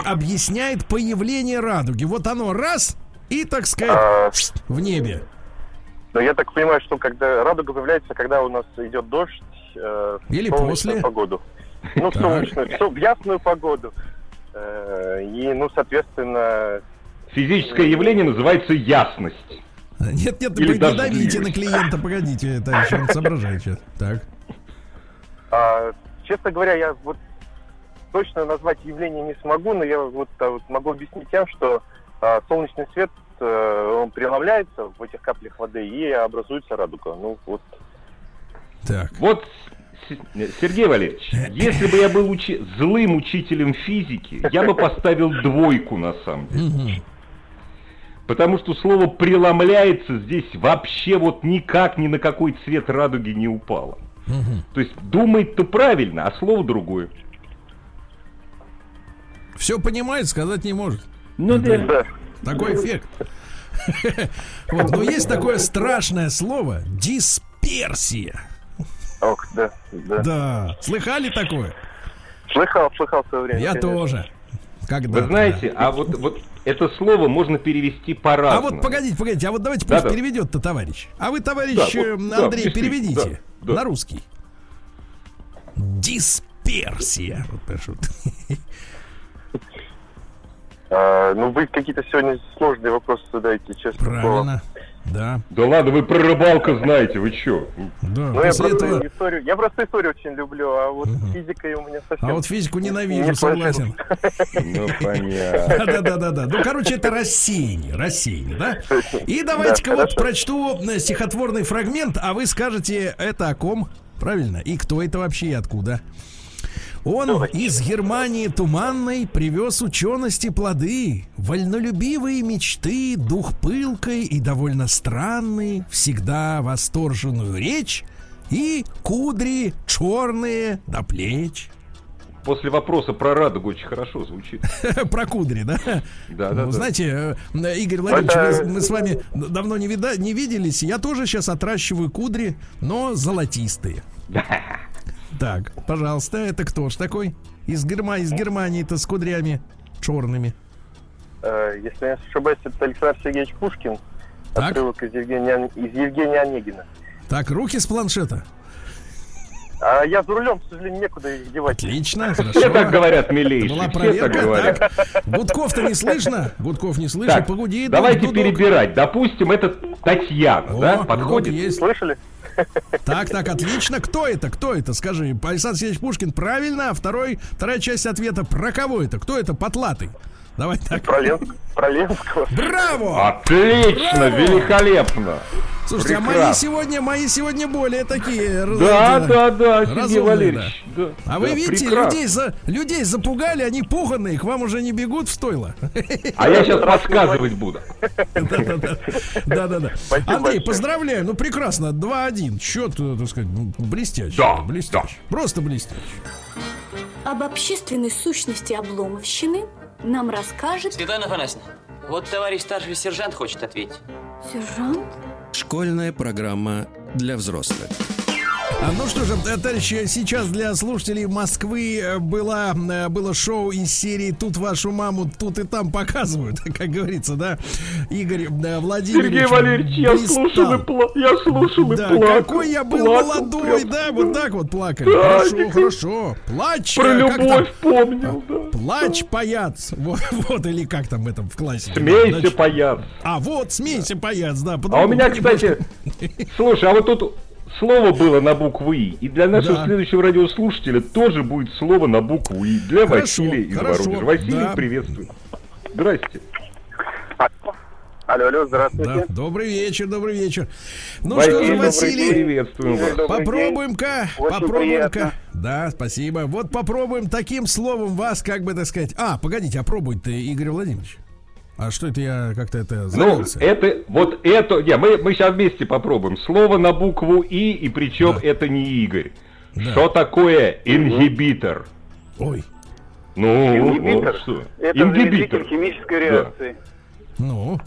объясняет 0.05 0.86
появление 0.86 1.60
радуги? 1.60 2.03
Вот 2.05 2.27
оно 2.27 2.53
раз 2.53 2.97
и, 3.29 3.43
так 3.45 3.63
А, 3.63 3.65
сказать, 3.65 4.53
в 4.67 4.79
небе. 4.79 5.23
Но 6.13 6.21
я 6.21 6.33
так 6.33 6.51
понимаю, 6.53 6.81
что 6.81 6.97
когда 6.97 7.43
радуга 7.43 7.73
появляется, 7.73 8.13
когда 8.13 8.41
у 8.41 8.49
нас 8.49 8.65
идет 8.77 9.07
дождь, 9.10 9.41
э, 9.75 10.19
Или 10.29 10.49
после. 10.49 11.01
погоду. 11.01 11.41
Ну, 11.95 12.10
в 12.10 12.13
солнечную, 12.15 12.67
в 12.67 12.71
со- 12.77 12.88
в 12.89 12.95
ясную 12.97 13.39
погоду. 13.39 13.93
И, 15.21 15.53
ну, 15.53 15.69
соответственно, 15.73 16.81
Физическое 17.31 17.89
явление 17.89 18.23
называется 18.23 18.73
ясность. 18.73 19.35
Нет, 19.99 20.39
нет, 20.39 20.59
Или 20.59 20.73
не 20.73 20.77
давите 20.77 21.39
на 21.39 21.51
клиента, 21.51 21.97
погодите, 21.97 22.61
товарищ, 22.61 22.93
он 22.93 23.07
соображает 23.07 23.61
сейчас. 23.61 23.77
Так. 23.97 24.23
а, 25.51 25.91
честно 26.23 26.51
говоря, 26.51 26.73
я 26.75 26.93
вот 27.03 27.17
точно 28.11 28.45
назвать 28.45 28.77
явление 28.85 29.23
не 29.23 29.35
смогу, 29.41 29.73
но 29.73 29.83
я 29.83 29.99
вот, 29.99 30.29
а, 30.39 30.49
вот 30.49 30.61
могу 30.69 30.91
объяснить 30.91 31.29
тем, 31.29 31.47
что 31.47 31.81
а, 32.21 32.41
солнечный 32.47 32.85
свет, 32.93 33.09
э, 33.39 33.99
он 34.01 34.11
преломляется 34.11 34.91
в 34.97 35.01
этих 35.01 35.21
каплях 35.21 35.57
воды 35.59 35.87
и 35.87 36.11
образуется 36.11 36.75
радуга. 36.75 37.15
Ну, 37.15 37.37
вот 37.45 37.61
Так. 38.87 39.11
Вот, 39.19 39.45
Сергей 40.61 40.85
Валерьевич, 40.87 41.29
если 41.51 41.87
бы 41.87 41.97
я 41.97 42.09
был 42.09 42.29
учи- 42.29 42.61
злым 42.77 43.15
учителем 43.15 43.73
физики, 43.73 44.47
я 44.51 44.63
бы 44.63 44.73
поставил 44.75 45.29
двойку 45.41 45.97
на 45.97 46.13
самом 46.25 46.47
деле. 46.49 47.01
Потому 48.27 48.57
что 48.59 48.73
слово 48.73 49.07
«преломляется» 49.07 50.19
здесь 50.19 50.45
вообще 50.53 51.17
вот 51.17 51.43
никак 51.43 51.97
ни 51.97 52.07
на 52.07 52.19
какой 52.19 52.55
цвет 52.65 52.89
радуги 52.89 53.29
не 53.29 53.47
упало. 53.47 53.97
То 54.73 54.81
есть 54.81 54.93
думает-то 55.01 55.63
правильно, 55.63 56.25
а 56.27 56.37
слово 56.37 56.63
другое. 56.65 57.09
Все 59.55 59.79
понимает, 59.79 60.27
сказать 60.27 60.63
не 60.65 60.73
может. 60.73 61.01
Ну 61.37 61.57
да. 61.57 62.03
Такой 62.43 62.75
эффект. 62.75 63.07
Вот, 64.71 64.89
но 64.91 65.01
есть 65.03 65.29
такое 65.29 65.59
страшное 65.59 66.29
слово 66.29 66.81
дисперсия. 66.87 68.41
Ох, 69.21 69.47
да, 69.56 69.71
да. 69.91 70.23
Да. 70.23 70.77
Слыхали 70.82 71.30
такое? 71.30 71.73
Слыхал, 72.51 72.91
слыхал 72.95 73.23
в 73.23 73.27
свое 73.30 73.43
время. 73.45 73.60
Я 73.60 73.73
конечно. 73.73 73.91
тоже. 73.91 74.30
Когда 74.88 75.19
Вы 75.19 75.27
знаете, 75.27 75.73
а 75.75 75.91
вот, 75.91 76.15
вот 76.17 76.39
это 76.63 76.88
слово 76.97 77.27
можно 77.27 77.58
перевести 77.58 78.13
А 78.13 78.19
по-разному. 78.19 78.69
вот 78.75 78.82
погодите, 78.82 79.17
погодите, 79.17 79.47
а 79.47 79.51
вот 79.51 79.62
давайте 79.63 79.86
пусть 79.86 80.03
Да-да. 80.03 80.13
переведет-то 80.13 80.60
товарищ. 80.60 81.08
А 81.17 81.32
вы, 81.32 81.41
товарищ 81.41 81.75
Да, 81.75 81.84
вот, 81.84 81.95
э, 81.95 82.17
да, 82.17 82.45
Андрей, 82.45 82.63
действительно, 82.63 82.73
переведите 82.73 83.41
да, 83.62 83.67
да. 83.67 83.73
на 83.73 83.84
русский. 83.84 84.23
Дисперсия. 85.75 87.45
Вот 87.51 87.62
пишут. 87.62 87.97
А, 90.89 91.34
ну, 91.34 91.51
вы 91.51 91.67
какие-то 91.67 92.01
сегодня 92.10 92.39
сложные 92.58 92.91
вопросы 92.91 93.23
задаете, 93.34 93.73
честно 93.73 94.21
слово. 94.21 94.62
Да, 95.11 95.39
Да 95.49 95.65
ладно, 95.65 95.91
вы 95.91 96.03
про 96.03 96.17
рыбалку 96.19 96.75
знаете, 96.77 97.19
вы 97.19 97.31
чё? 97.31 97.67
да. 98.01 98.31
Ну, 98.31 98.35
я 98.35 98.53
просто 98.53 98.67
этого... 98.67 99.07
историю, 99.07 99.43
я 99.43 99.55
просто 99.55 99.83
историю 99.83 100.13
очень 100.17 100.35
люблю, 100.35 100.69
а 100.71 100.91
вот 100.91 101.09
физикой 101.33 101.73
у 101.75 101.81
меня 101.87 102.01
совсем... 102.07 102.29
А 102.29 102.33
вот 102.33 102.45
физику 102.45 102.79
не 102.79 102.89
ненавижу, 102.89 103.35
сложилось. 103.35 103.75
согласен. 103.75 103.95
Ну, 104.53 104.87
понятно. 105.01 105.85
Да, 105.85 106.01
да, 106.01 106.17
да, 106.17 106.31
да. 106.31 106.45
Ну, 106.45 106.63
короче, 106.63 106.95
это 106.95 107.09
рассеяние, 107.09 107.95
рассеяние, 107.95 108.57
да? 108.57 108.77
И 109.25 109.43
давайте-ка 109.43 109.91
Да, 109.91 109.95
вот 109.97 110.15
прочту 110.15 110.79
э, 110.81 110.99
стихотворный 110.99 111.63
фрагмент, 111.63 112.17
а 112.21 112.33
вы 112.33 112.45
скажете, 112.45 113.15
это 113.17 113.49
о 113.49 113.55
ком? 113.55 113.89
Правильно? 114.19 114.57
И 114.57 114.77
кто 114.77 115.01
это 115.03 115.19
вообще 115.19 115.47
и 115.47 115.53
откуда? 115.53 116.01
Он 117.09 117.45
из 117.45 117.79
Германии 117.79 118.47
туманной 118.47 119.25
привез 119.27 119.81
учености 119.81 120.49
плоды, 120.49 121.23
вольнолюбивые 121.37 122.41
мечты, 122.41 123.15
дух 123.15 123.57
пылкой 123.59 124.23
и 124.25 124.41
довольно 124.41 124.87
странный, 124.89 125.85
всегда 125.89 126.61
восторженную 126.61 127.55
речь 127.55 128.03
и 128.49 128.83
кудри 129.03 129.73
черные 129.85 130.81
до 130.85 131.01
плеч. 131.01 131.69
После 132.43 132.69
вопроса 132.69 133.13
про 133.13 133.33
радугу 133.33 133.69
очень 133.69 133.87
хорошо 133.87 134.25
звучит. 134.25 134.61
Про 135.09 135.25
кудри, 135.25 135.63
да? 135.63 135.77
Да, 135.85 136.01
да, 136.29 136.49
Ну, 136.49 136.65
да. 136.65 136.71
знаете, 136.71 137.35
э, 137.53 137.77
Игорь 137.77 138.01
Владимирович, 138.01 138.31
Это- 138.35 138.65
мы, 138.65 138.73
мы 138.73 138.81
с 138.81 138.89
вами 138.89 139.21
давно 139.33 139.77
не, 139.77 139.87
вида, 139.87 140.17
не 140.17 140.33
виделись. 140.33 140.83
Я 140.83 140.97
тоже 140.97 141.25
сейчас 141.25 141.47
отращиваю 141.47 142.09
кудри, 142.09 142.57
но 142.81 143.15
золотистые. 143.15 144.03
Так, 145.39 145.71
пожалуйста, 145.86 146.38
это 146.38 146.65
кто 146.65 146.89
ж 146.89 146.95
такой? 146.95 147.36
Из, 147.67 147.86
Герма... 147.86 148.17
из 148.17 148.32
Германии-то 148.32 148.97
с 148.97 149.06
кудрями 149.06 149.62
черными. 150.02 150.54
Э, 151.43 151.80
если 151.84 152.06
я 152.06 152.15
не 152.15 152.21
ошибаюсь, 152.30 152.60
это 152.63 152.86
Александр 152.86 153.19
Сергеевич 153.23 153.54
Пушкин. 153.56 153.97
Так. 154.54 154.71
Отрывок 154.71 155.04
из 155.04 155.13
Евгения, 155.13 155.69
из 155.76 155.93
Евгения 155.93 156.41
Онегина. 156.41 156.86
Так, 157.30 157.52
руки 157.52 157.78
с 157.78 157.86
планшета. 157.86 158.43
А 159.79 160.03
я 160.05 160.23
за 160.23 160.31
рулем, 160.31 160.59
к 160.59 160.63
сожалению, 160.69 161.01
некуда 161.01 161.35
их 161.35 161.51
девать. 161.51 161.77
Отлично, 161.77 162.33
Все 162.33 162.43
хорошо. 162.43 162.69
так 162.71 162.89
говорят, 162.91 163.31
милейшие. 163.31 163.69
была 163.69 163.83
Все 163.83 163.91
так 163.91 164.01
проверка. 164.01 164.41
говорят. 164.41 164.79
Так, 164.79 164.91
Гудков-то 165.27 165.81
не 165.83 165.93
слышно? 165.93 166.51
Гудков 166.57 166.97
не 166.97 167.07
слышно. 167.07 167.35
Так, 167.35 167.47
Погуди. 167.47 167.87
давайте 167.87 168.21
дудок. 168.21 168.35
перебирать. 168.35 168.93
Допустим, 168.95 169.51
это 169.51 169.69
Татьяна, 170.03 170.75
О, 170.75 170.79
да, 170.81 170.97
подходит? 171.03 171.53
есть. 171.53 171.77
Слышали? 171.77 172.17
Так, 173.05 173.29
так, 173.29 173.47
отлично. 173.49 173.99
Кто 174.01 174.27
это? 174.27 174.49
Кто 174.49 174.73
это? 174.73 174.93
Скажи. 174.95 175.37
Александр 175.43 175.77
Сергеевич 175.77 175.99
Пушкин 175.99 176.31
правильно, 176.31 176.89
а 176.89 176.93
второй, 176.95 177.37
вторая 177.51 177.77
часть 177.77 178.07
ответа 178.07 178.43
про 178.43 178.71
кого 178.71 179.03
это? 179.03 179.19
Кто 179.19 179.37
это? 179.37 179.53
Потлатый. 179.53 180.09
Давай 180.57 180.77
так. 180.77 181.01
Про, 181.03 181.21
Ленск- 181.21 181.55
про 181.75 181.89
Ленского. 181.89 182.47
Браво! 182.55 183.27
Отлично, 183.29 184.09
Браво! 184.13 184.37
великолепно. 184.37 185.39
Слушайте, 185.85 186.15
а 186.17 186.19
мои 186.19 186.33
прекрасно. 186.33 186.53
сегодня, 186.55 187.01
мои 187.01 187.27
сегодня 187.27 187.67
более 187.67 188.03
такие. 188.03 188.65
Да, 188.65 189.19
это, 189.19 189.51
да, 189.51 189.85
да, 189.85 189.85
Сергей 189.85 190.19
Валерьевич. 190.19 190.83
да. 190.97 191.09
А 191.25 191.39
вы 191.39 191.47
Да, 191.49 191.53
видите, 191.53 191.85
прекрасно. 191.85 192.09
людей, 192.17 192.27
за, 192.27 192.55
людей 192.65 193.03
запугали, 193.05 193.63
они 193.63 193.83
пуганные, 193.83 194.37
к 194.37 194.43
вам 194.43 194.63
уже 194.63 194.81
не 194.81 194.91
бегут 194.91 195.29
в 195.29 195.31
стойло. 195.31 195.75
А 196.35 196.49
я 196.49 196.63
сейчас 196.65 196.81
рассказывать 196.81 197.53
буду. 197.53 197.79
Да-да-да. 199.45 199.91
Спасибо 199.95 200.33
Андрей, 200.33 200.41
большое. 200.57 200.61
поздравляю, 200.61 201.25
ну 201.25 201.33
прекрасно, 201.35 201.87
2-1. 201.93 202.59
Счет, 202.59 202.99
э, 202.99 203.15
так 203.17 203.27
сказать, 203.29 203.49
ну, 203.49 203.71
блестящий. 203.77 204.37
Да, 204.37 204.55
блестящий. 204.57 205.17
Просто 205.29 205.61
блестящий. 205.61 206.01
Об 207.23 207.43
общественной 207.43 208.11
сущности 208.11 208.73
обломовщины 208.73 209.65
нам 210.03 210.29
расскажет 210.29 210.93
Светлана 210.93 211.25
Афанасьевна, 211.25 211.69
вот 212.07 212.25
товарищ 212.29 212.62
старший 212.62 212.95
сержант 212.95 213.33
хочет 213.33 213.63
ответить. 213.63 213.97
сержант. 214.51 215.05
Школьная 215.53 216.12
программа 216.13 216.88
для 217.15 217.36
взрослых. 217.38 217.89
А, 218.79 218.91
Ну 218.91 219.07
что 219.07 219.25
же, 219.25 219.33
э, 219.33 219.57
товарищи, 219.57 220.05
сейчас 220.05 220.47
для 220.47 220.73
слушателей 220.75 221.25
Москвы 221.25 221.99
э, 221.99 222.19
была, 222.19 222.73
э, 222.75 223.09
было 223.09 223.33
шоу 223.33 223.71
из 223.71 223.91
серии 223.91 224.31
«Тут 224.31 224.55
вашу 224.57 224.91
маму, 224.91 225.29
тут 225.39 225.57
и 225.57 225.63
там 225.63 225.91
показывают», 225.91 226.59
как 226.77 226.87
говорится, 226.89 227.35
да? 227.35 227.57
Игорь 228.11 228.43
э, 228.45 228.79
Владимирович 228.79 229.33
Сергей 229.33 229.47
Валерьевич, 229.47 229.97
я 229.97 230.11
блистал. 230.11 230.35
слушал 230.51 230.73
и, 230.73 230.77
пла- 230.77 231.11
я 231.15 231.37
слушал 231.43 231.91
и 231.91 231.95
Да, 231.97 232.07
плакал. 232.09 232.37
какой 232.43 232.69
я 232.71 232.83
был 232.83 233.03
Плакал 233.03 233.27
молодой, 233.27 233.79
прям. 233.81 233.89
да, 233.89 234.11
вот 234.11 234.33
так 234.33 234.51
вот 234.53 234.69
плакали. 234.69 235.11
Да, 235.11 235.21
хорошо, 235.39 235.55
Николай- 235.57 235.71
хорошо. 235.71 236.35
Плачь. 236.45 236.95
Про 236.95 237.13
любовь 237.13 237.73
помнил, 237.81 238.43
да. 238.47 238.77
Плачь, 238.77 239.25
паяц. 239.25 239.91
Вот, 239.97 240.19
вот, 240.47 240.65
или 240.67 240.85
как 240.85 241.07
там 241.07 241.23
в 241.23 241.27
этом 241.27 241.49
в 241.49 241.55
классе. 241.57 241.91
Смейся, 241.95 242.29
Значит, 242.39 242.56
паяц. 242.56 242.99
А, 243.23 243.39
вот, 243.39 243.73
смейся, 243.73 244.15
паяц, 244.15 244.60
да. 244.60 244.79
А 244.91 245.02
у 245.04 245.08
меня, 245.08 245.29
кстати, 245.31 245.77
слушай, 246.56 246.87
а 246.89 246.93
вот 246.93 247.06
тут 247.08 247.35
слово 247.80 248.12
было 248.12 248.40
на 248.42 248.56
букву 248.56 248.94
И. 248.94 249.12
И 249.21 249.30
для 249.30 249.48
нашего 249.48 249.75
Да. 249.75 249.86
следующего 249.86 250.23
радиослушателя 250.23 251.02
тоже 251.02 251.44
будет 251.44 251.73
слово 251.75 252.08
на 252.08 252.21
букву 252.21 252.63
И. 252.65 252.80
Для 252.80 253.08
Хорошо, 253.08 253.44
Василия 253.44 253.62
из 253.63 253.78
хорошо, 253.78 254.04
Воронежа. 254.04 254.25
Василий, 254.25 254.52
да. 254.52 254.73
приветствую. 254.75 255.28
Здрасте. 255.94 256.40
Алло, 258.25 258.48
алло, 258.48 258.60
Да, 258.63 258.65
здравствуйте. 258.65 259.25
добрый 259.30 259.67
вечер, 259.69 260.08
добрый 260.08 260.36
вечер. 260.36 260.67
Ну 261.23 261.36
Василий, 261.38 261.56
что 261.56 261.65
же, 261.65 261.75
Василий. 261.78 262.30
Приветствуем 262.34 262.98
вас. 262.98 263.28
Попробуем-ка, 263.28 264.28
Очень 264.38 264.50
попробуем-ка. 264.60 265.10
приятно. 265.10 265.34
Да, 265.54 265.90
спасибо. 265.92 266.40
Вот 266.46 266.69
попробуем 266.69 267.30
таким 267.30 267.67
словом 267.67 268.15
вас, 268.17 268.44
как 268.44 268.63
бы 268.63 268.73
так 268.73 268.86
сказать. 268.86 269.13
А, 269.17 269.38
погодите, 269.38 269.80
а 269.80 269.84
пробуй-то, 269.84 270.30
Игорь 270.30 270.71
Владимирович. 270.71 271.17
А 271.78 271.92
что 271.92 272.08
это 272.08 272.21
я 272.21 272.54
как-то 272.56 272.80
это 272.80 272.96
Ну, 273.04 273.10
завелся? 273.10 273.60
это, 273.60 274.04
вот 274.08 274.40
это, 274.44 274.82
не, 274.82 274.98
мы, 274.98 275.17
мы 275.17 275.34
сейчас 275.34 275.54
вместе 275.54 275.86
попробуем. 275.86 276.36
Слово 276.38 276.78
на 276.78 276.92
букву 276.92 277.42
И, 277.42 277.71
и 277.71 277.90
причем 277.90 278.34
Да. 278.34 278.40
это 278.48 278.67
не 278.67 278.84
Игорь. 279.04 279.32
Да. 279.75 279.92
Что 279.92 280.08
такое 280.10 280.80
ингибитор? 280.86 281.86
Ой, 282.40 282.63
Ну, 283.36 283.78
Ингибитор? 283.78 284.34
вот 284.34 284.42
что? 284.42 284.63
Это 284.80 285.00
Ингибитор. 285.00 285.63
химической 285.65 286.19
реакции. 286.19 286.75
ну. 287.38 287.80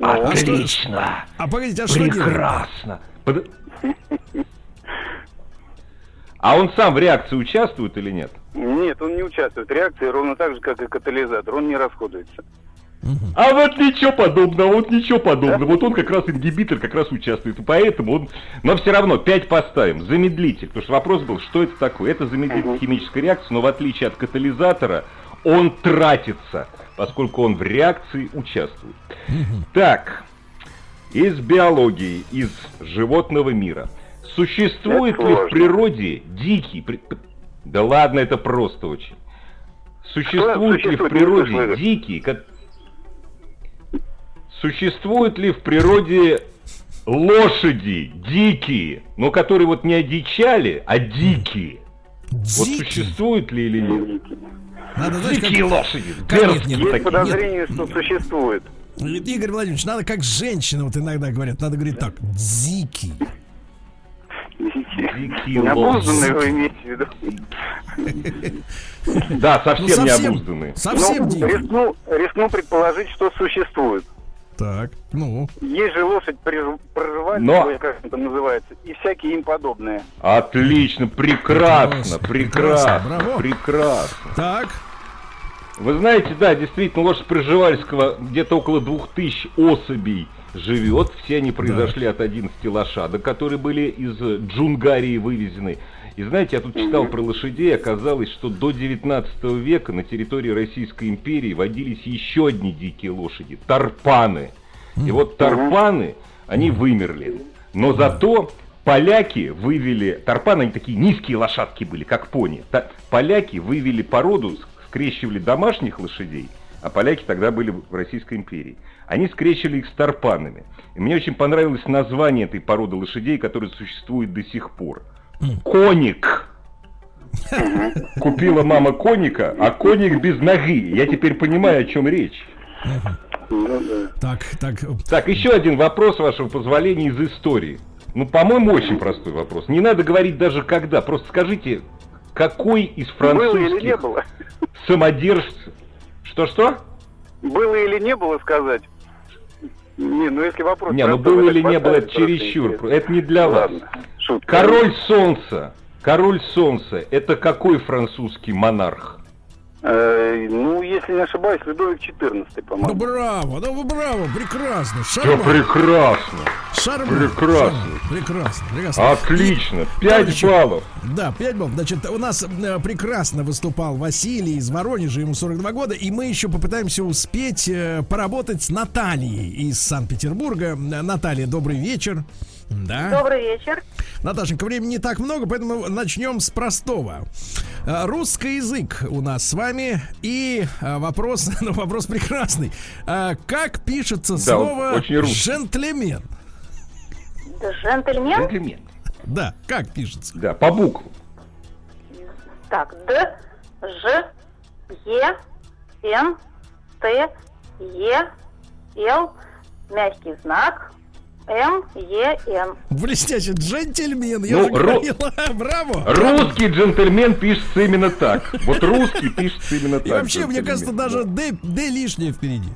Ну, 0.00 0.06
А 0.06 0.16
что- 0.36 0.52
Отлично. 0.52 1.24
А 1.38 1.48
погодите, 1.48 1.82
а 1.84 1.86
что? 1.88 1.98
Прекрасно. 2.00 3.00
Под- 3.24 3.50
А 6.38 6.56
он 6.56 6.70
сам 6.76 6.94
в 6.94 6.98
реакции 6.98 7.36
участвует 7.36 7.96
или 7.96 8.10
нет? 8.10 8.30
Нет, 8.54 9.00
он 9.02 9.16
не 9.16 9.22
участвует 9.22 9.68
в 9.68 9.72
реакции 9.72 10.06
ровно 10.06 10.36
так 10.36 10.54
же, 10.54 10.60
как 10.60 10.80
и 10.80 10.86
катализатор. 10.86 11.54
Он 11.54 11.68
не 11.68 11.76
расходуется. 11.76 12.44
А 13.34 13.52
вот 13.52 13.78
ничего 13.78 14.12
подобного, 14.12 14.72
вот 14.72 14.90
ничего 14.90 15.18
подобного. 15.18 15.64
Вот 15.64 15.82
он 15.82 15.92
как 15.92 16.10
раз 16.10 16.28
ингибитор 16.28 16.78
как 16.78 16.94
раз 16.94 17.10
участвует. 17.10 17.58
И 17.58 17.62
поэтому 17.62 18.12
он... 18.12 18.28
Но 18.62 18.76
все 18.76 18.92
равно 18.92 19.18
5 19.18 19.48
поставим. 19.48 20.02
Замедлитель. 20.02 20.68
Потому 20.68 20.82
что 20.82 20.92
вопрос 20.92 21.22
был, 21.22 21.40
что 21.40 21.62
это 21.62 21.76
такое? 21.76 22.10
Это 22.10 22.26
замедлитель 22.26 22.78
химической 22.78 23.22
реакции, 23.22 23.54
но 23.54 23.60
в 23.60 23.66
отличие 23.66 24.08
от 24.08 24.16
катализатора, 24.16 25.04
он 25.44 25.70
тратится, 25.70 26.68
поскольку 26.96 27.42
он 27.44 27.56
в 27.56 27.62
реакции 27.62 28.28
участвует. 28.34 28.96
Так, 29.72 30.24
из 31.12 31.38
биологии, 31.38 32.24
из 32.32 32.50
животного 32.80 33.50
мира. 33.50 33.88
Существует 34.46 35.14
Это 35.14 35.22
ли 35.26 35.32
в 35.34 35.36
сложно. 35.36 35.50
природе 35.50 36.22
дикий... 36.26 36.80
при- 36.80 37.00
Да 37.64 37.82
ладно, 37.82 38.20
это 38.20 38.36
просто 38.36 38.86
очень. 38.86 39.16
Существует 40.12 40.76
ли 40.76 40.78
в 40.78 40.82
существует? 40.84 41.12
Природе 41.12 41.50
слышу. 41.52 41.76
дикий... 41.76 42.20
ко- 42.20 42.44
Существуют 44.60 45.38
ли 45.38 45.50
в 45.52 45.58
природе 45.60 46.40
лошади 47.06 48.12
дикие, 48.14 49.02
но 49.16 49.30
которые 49.30 49.66
вот 49.66 49.82
не 49.84 49.94
одичали, 49.94 50.82
а 50.86 50.98
дикие? 50.98 51.80
Вот 52.30 52.66
Дикий. 52.68 52.84
существуют 52.84 53.50
ли 53.52 53.66
или 53.66 53.80
нет? 53.80 54.22
Надо, 54.96 55.18
знаешь, 55.18 55.38
как- 55.38 55.48
Дикие 55.48 55.64
лошади, 55.64 56.14
как- 56.28 56.40
нет, 56.42 56.52
дерзкие 56.52 56.76
нет, 56.76 56.78
Есть 56.78 56.90
такие. 56.90 57.04
подозрение, 57.04 57.66
что 57.66 57.86
существует. 57.86 58.62
Игорь 59.00 59.50
Владимирович, 59.50 59.84
надо 59.84 60.04
как 60.04 60.22
женщина, 60.22 60.84
вот 60.84 60.96
иногда 60.96 61.30
говорят, 61.30 61.60
надо 61.60 61.76
говорить 61.76 61.98
так, 61.98 62.14
дикий. 62.20 63.12
Дикие 65.28 65.62
Необузданные 65.62 66.32
вы 66.34 66.50
имеете 66.50 66.74
в 66.82 66.84
виду? 66.84 67.06
Да, 69.40 69.60
совсем, 69.64 70.04
необузданные. 70.04 70.76
совсем 70.76 71.28
Ну, 71.28 71.46
рискну, 71.46 71.96
рискну 72.08 72.50
предположить, 72.50 73.08
что 73.10 73.30
существует. 73.38 74.04
Так, 74.58 74.90
ну, 75.12 75.48
Есть 75.62 75.94
же 75.94 76.04
лошадь 76.04 76.36
Но- 77.46 77.70
или 77.70 77.78
как 77.78 78.04
это 78.04 78.16
называется, 78.16 78.74
и 78.84 78.92
всякие 78.94 79.34
им 79.34 79.44
подобные. 79.44 80.02
Отлично, 80.20 81.06
прекрасно, 81.06 82.18
Прекрасно, 82.18 83.18
прекрасно, 83.18 83.38
прекрасно. 83.38 84.30
так, 84.36 84.68
Вы 85.78 85.96
знаете, 85.98 86.34
да, 86.40 86.54
действительно, 86.56 87.04
лошадь 87.04 87.26
Пржевальского 87.26 88.16
где-то 88.18 88.56
около 88.58 88.80
двух 88.80 89.08
тысяч 89.10 89.46
особей 89.56 90.26
живет. 90.54 91.12
Все 91.24 91.38
они 91.38 91.52
произошли 91.52 92.06
от 92.06 92.20
11 92.20 92.64
лошадок, 92.64 93.22
которые 93.22 93.58
были 93.58 93.82
из 93.82 94.20
Джунгарии 94.20 95.16
вывезены. 95.18 95.78
И 96.16 96.24
знаете, 96.24 96.56
я 96.56 96.62
тут 96.62 96.74
читал 96.74 97.06
про 97.06 97.22
лошадей, 97.22 97.74
оказалось, 97.74 98.30
что 98.32 98.48
до 98.48 98.72
19 98.72 99.44
века 99.44 99.92
на 99.92 100.02
территории 100.02 100.50
Российской 100.50 101.08
империи 101.10 101.52
водились 101.52 102.02
еще 102.02 102.48
одни 102.48 102.72
дикие 102.72 103.12
лошади– 103.12 103.56
тарпаны. 103.66 104.50
И 104.96 105.12
вот 105.12 105.36
тарпаны, 105.36 106.16
они 106.48 106.72
вымерли. 106.72 107.42
Но 107.72 107.92
зато 107.92 108.50
поляки 108.82 109.50
вывели... 109.50 110.20
Тарпаны, 110.24 110.62
они 110.62 110.72
такие 110.72 110.98
низкие 110.98 111.36
лошадки 111.36 111.84
были, 111.84 112.02
как 112.02 112.28
пони. 112.28 112.64
Та- 112.70 112.88
поляки 113.10 113.58
вывели 113.58 114.02
породу, 114.02 114.56
скрещивали 114.88 115.38
домашних 115.38 116.00
лошадей, 116.00 116.48
а 116.82 116.90
поляки 116.90 117.24
тогда 117.26 117.50
были 117.50 117.70
в 117.70 117.94
Российской 117.94 118.34
империи. 118.34 118.78
Они 119.06 119.28
скрещивали 119.28 119.78
их 119.78 119.86
с 119.86 119.92
тарпанами. 119.92 120.64
И 120.94 121.00
мне 121.00 121.16
очень 121.16 121.34
понравилось 121.34 121.84
название 121.86 122.46
этой 122.46 122.60
породы 122.60 122.96
лошадей, 122.96 123.38
которое 123.38 123.68
существует 123.68 124.32
до 124.32 124.42
сих 124.44 124.70
пор. 124.72 125.02
Коник. 125.64 126.46
Купила 128.20 128.62
мама 128.62 128.92
коника, 128.92 129.54
а 129.58 129.70
коник 129.70 130.20
без 130.20 130.40
ноги. 130.40 130.96
Я 130.96 131.06
теперь 131.06 131.34
понимаю, 131.34 131.82
о 131.82 131.84
чем 131.84 132.08
речь. 132.08 132.46
Так, 134.20 134.44
так, 134.60 134.80
Так, 135.08 135.28
еще 135.28 135.50
один 135.50 135.76
вопрос, 135.76 136.18
вашего 136.18 136.48
позволения, 136.48 137.08
из 137.08 137.20
истории. 137.20 137.78
Ну, 138.14 138.26
по-моему, 138.26 138.72
очень 138.72 138.98
простой 138.98 139.32
вопрос. 139.32 139.68
Не 139.68 139.80
надо 139.80 140.02
говорить 140.02 140.38
даже 140.38 140.62
когда. 140.62 141.00
Просто 141.00 141.28
скажите, 141.28 141.82
какой 142.34 142.82
из 142.84 143.08
Было 143.12 143.56
или 143.56 143.62
не 143.62 143.68
французских 143.68 144.00
было? 144.00 144.24
самодержцев... 144.86 145.72
Что-что? 146.30 146.78
Было 147.42 147.74
или 147.74 147.98
не 147.98 148.16
было 148.16 148.38
сказать? 148.38 148.82
Не, 149.96 150.30
ну 150.30 150.42
если 150.42 150.62
вопрос... 150.62 150.94
Не, 150.94 151.06
ну 151.06 151.18
было 151.18 151.50
или 151.50 151.60
не 151.60 151.80
было, 151.80 151.94
это 151.94 152.08
чересчур. 152.08 152.72
интересно. 152.74 152.88
Это 152.88 153.12
не 153.12 153.20
для 153.20 153.48
вас. 153.48 153.70
Ладно, 153.70 153.88
шутка. 154.18 154.46
Король 154.46 154.94
Солнца. 155.06 155.74
Король 156.02 156.40
Солнца. 156.54 157.04
Это 157.10 157.36
какой 157.36 157.78
французский 157.78 158.52
монарх? 158.52 159.18
Э, 159.80 160.48
ну, 160.50 160.82
если 160.82 161.12
не 161.12 161.20
ошибаюсь, 161.20 161.60
Людовик 161.64 162.00
XIV, 162.00 162.46
ну 162.56 162.62
по-моему. 162.64 162.94
браво, 162.94 163.60
ну 163.60 163.84
браво, 163.84 164.26
прекрасно, 164.34 165.04
Все 165.04 165.20
шарман, 165.22 165.38
прекрасно. 165.44 166.38
шарман, 166.74 167.08
прекрасно. 167.08 167.70
шарман, 167.70 168.00
прекрасно, 168.10 168.66
прекрасно. 168.74 169.10
Отлично. 169.12 169.86
Пять 170.00 170.42
баллов. 170.44 170.82
Да, 171.14 171.32
5 171.38 171.56
баллов. 171.56 171.74
Значит, 171.74 172.10
у 172.10 172.18
нас 172.18 172.42
э, 172.42 172.78
прекрасно 172.82 173.44
выступал 173.44 173.94
Василий 173.96 174.56
из 174.56 174.68
Воронежа, 174.68 175.20
ему 175.20 175.34
42 175.34 175.70
года, 175.72 175.94
и 175.94 176.10
мы 176.10 176.26
еще 176.26 176.48
попытаемся 176.48 177.04
успеть 177.04 177.68
э, 177.68 178.02
поработать 178.08 178.62
с 178.64 178.70
Натальей 178.70 179.48
из 179.68 179.78
Санкт-Петербурга. 179.80 180.74
Наталья, 180.74 181.46
добрый 181.46 181.78
вечер. 181.78 182.24
Да. 182.70 183.10
Добрый 183.10 183.42
вечер. 183.42 183.82
Наташенька, 184.22 184.64
времени 184.64 184.90
не 184.90 184.98
так 184.98 185.18
много, 185.18 185.46
поэтому 185.46 185.88
начнем 185.88 186.40
с 186.40 186.50
простого. 186.50 187.20
Э, 187.86 188.04
Русский 188.06 188.56
язык 188.56 189.04
у 189.08 189.20
нас 189.20 189.44
с 189.48 189.52
вами. 189.54 190.00
И 190.22 190.66
э, 190.80 190.98
вопрос, 190.98 191.50
ну, 191.60 191.72
вопрос 191.72 192.06
прекрасный. 192.06 192.72
Э, 193.06 193.36
Как 193.46 193.80
пишется 193.80 194.34
Да, 194.34 194.38
слово 194.40 194.98
джентльмен? 195.00 196.22
Джентльмен. 197.82 198.40
Джентльмен. 198.40 198.80
Да, 199.24 199.54
как 199.66 199.92
пишется? 199.92 200.32
Да, 200.38 200.54
по 200.54 200.70
буквам. 200.70 201.10
Так, 202.68 202.94
Д, 203.06 203.36
Ж, 203.82 204.24
Е, 205.06 205.36
Н, 206.02 206.36
Т, 207.00 207.28
Е, 207.80 208.30
Л, 208.96 209.32
мягкий 209.90 210.34
знак, 210.42 210.92
М, 211.48 211.82
Е, 211.94 212.38
Н. 212.46 212.74
Блестящий 212.90 213.52
джентльмен, 213.52 214.44
я 214.44 214.56
Ну, 214.56 214.64
же 214.64 214.70
ру- 214.70 214.78
говорила. 214.78 215.32
Браво. 215.54 216.04
Русский 216.06 216.66
джентльмен 216.68 217.34
пишется 217.34 217.80
именно 217.80 218.10
так. 218.10 218.54
Вот 218.66 218.82
русский 218.82 219.30
пишется 219.30 219.76
именно 219.76 219.98
так. 219.98 220.06
И 220.06 220.10
вообще, 220.10 220.46
мне 220.46 220.62
кажется, 220.62 220.92
даже 220.92 221.24
Д 221.24 221.56
лишнее 221.88 222.32
впереди. 222.32 222.68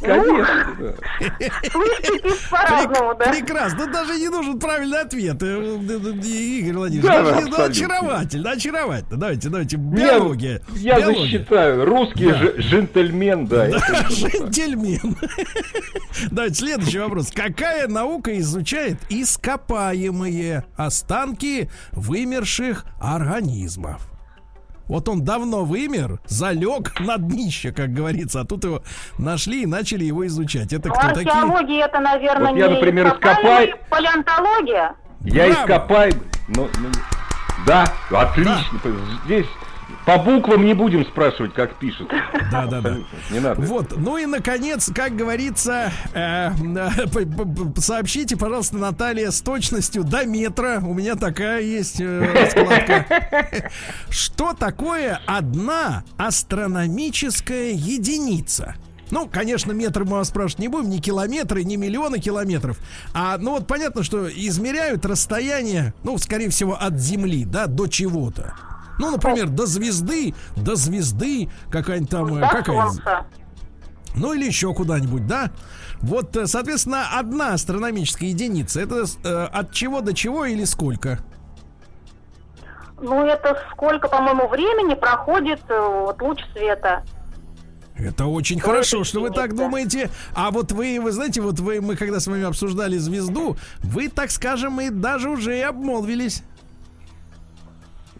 Конечно, 0.00 0.76
да. 0.78 0.94
Слышите 1.70 2.48
по-разному, 2.50 3.14
да? 3.18 3.30
Прекрасно. 3.30 3.86
Даже 3.86 4.18
не 4.18 4.28
нужен 4.28 4.58
правильный 4.58 5.00
ответ. 5.00 5.42
Э, 5.42 5.46
э, 5.46 5.78
э, 5.88 6.26
Игорь 6.26 6.74
Владимирович, 6.74 7.50
очаровательно, 7.56 8.50
очаровательно. 8.52 9.20
Давайте, 9.20 9.48
давайте. 9.48 9.76
Биология. 9.76 10.62
я 10.76 11.00
засчитаю. 11.00 11.84
Русский 11.84 12.30
джентльмен, 12.60 13.46
да. 13.46 13.68
Джентльмен. 14.48 15.16
Давайте 16.30 16.54
следующий 16.54 16.98
вопрос. 16.98 17.30
Какая 17.34 17.88
наука 17.88 18.38
изучает 18.38 18.98
ископаемые 19.08 20.64
останки 20.76 21.70
вымерших 21.92 22.84
организмов? 23.00 24.10
Вот 24.90 25.08
он 25.08 25.22
давно 25.22 25.64
вымер, 25.64 26.18
залег 26.26 26.98
на 26.98 27.16
днище, 27.16 27.70
как 27.70 27.92
говорится, 27.94 28.40
а 28.40 28.44
тут 28.44 28.64
его 28.64 28.82
нашли 29.18 29.62
и 29.62 29.66
начали 29.66 30.02
его 30.02 30.26
изучать. 30.26 30.72
Это 30.72 30.88
Ну, 30.88 30.94
кто 30.94 31.08
такие? 31.10 31.30
археология 31.30 31.84
это, 31.86 32.00
наверное, 32.00 32.50
Вот 32.50 32.58
я, 32.58 32.68
например, 32.70 33.06
ископай- 33.06 33.70
палеонтология. 33.88 34.96
Я 35.20 35.46
Браво. 35.46 35.60
ископаемый. 35.62 36.22
но- 36.48 36.68
но- 36.80 36.90
Да, 37.66 37.84
отлично. 38.10 38.58
Здесь 39.26 39.46
по 40.10 40.18
буквам 40.18 40.64
не 40.64 40.74
будем 40.74 41.04
спрашивать, 41.06 41.54
как 41.54 41.78
пишут. 41.78 42.10
Да, 42.50 42.66
да, 42.66 42.80
да. 42.80 42.96
Не 43.30 43.38
надо. 43.38 43.60
Вот, 43.60 43.96
ну 43.96 44.16
и 44.16 44.26
наконец, 44.26 44.90
как 44.92 45.14
говорится, 45.14 45.92
э, 46.12 46.50
э, 46.50 47.76
сообщите, 47.76 48.36
пожалуйста, 48.36 48.76
Наталья, 48.76 49.30
с 49.30 49.40
точностью 49.40 50.02
до 50.02 50.24
метра. 50.24 50.80
У 50.82 50.94
меня 50.94 51.14
такая 51.14 51.60
есть 51.60 52.00
э, 52.00 52.32
раскладка. 52.34 53.70
Что 54.10 54.52
такое 54.52 55.20
одна 55.26 56.02
астрономическая 56.16 57.70
единица? 57.70 58.74
Ну, 59.12 59.28
конечно, 59.28 59.70
метр 59.70 60.02
мы 60.04 60.16
вас 60.16 60.28
спрашивать 60.28 60.58
не 60.58 60.68
будем, 60.68 60.90
не 60.90 61.00
километры, 61.00 61.62
не 61.62 61.76
миллионы 61.76 62.18
километров. 62.18 62.78
А, 63.14 63.38
ну 63.38 63.52
вот 63.52 63.68
понятно, 63.68 64.02
что 64.02 64.28
измеряют 64.28 65.06
расстояние, 65.06 65.94
ну, 66.02 66.18
скорее 66.18 66.48
всего, 66.48 66.76
от 66.80 66.98
Земли, 66.98 67.44
да, 67.44 67.66
до 67.66 67.86
чего-то. 67.86 68.54
Ну, 69.00 69.10
например, 69.10 69.48
до 69.48 69.64
звезды, 69.64 70.34
до 70.56 70.76
звезды, 70.76 71.48
какая-нибудь 71.70 72.10
там, 72.10 72.36
э, 72.36 72.40
До 72.40 72.48
какая 72.48 72.82
солнца. 72.82 73.26
ну 74.14 74.34
или 74.34 74.44
еще 74.44 74.74
куда-нибудь, 74.74 75.26
да? 75.26 75.50
Вот, 76.02 76.36
э, 76.36 76.46
соответственно, 76.46 77.18
одна 77.18 77.54
астрономическая 77.54 78.28
единица. 78.28 78.78
Это 78.82 79.06
э, 79.24 79.44
от 79.46 79.72
чего 79.72 80.02
до 80.02 80.12
чего 80.12 80.44
или 80.44 80.64
сколько? 80.64 81.18
Ну, 83.00 83.24
это 83.24 83.58
сколько, 83.72 84.08
по-моему, 84.08 84.48
времени 84.48 84.92
проходит 84.92 85.60
э, 85.70 85.80
вот, 85.80 86.20
луч 86.20 86.40
света. 86.52 87.02
Это 87.96 88.26
очень 88.26 88.56
Ой, 88.56 88.62
хорошо, 88.62 88.98
это 88.98 89.08
что 89.08 89.20
вы 89.20 89.30
так 89.30 89.56
думаете. 89.56 90.10
А 90.34 90.50
вот 90.50 90.72
вы, 90.72 90.98
вы 91.00 91.12
знаете, 91.12 91.40
вот 91.40 91.58
вы, 91.60 91.80
мы 91.80 91.96
когда 91.96 92.20
с 92.20 92.26
вами 92.26 92.44
обсуждали 92.44 92.98
звезду, 92.98 93.56
вы, 93.82 94.08
так 94.08 94.30
скажем, 94.30 94.78
и 94.80 94.90
даже 94.90 95.30
уже 95.30 95.58
и 95.58 95.62
обмолвились. 95.62 96.42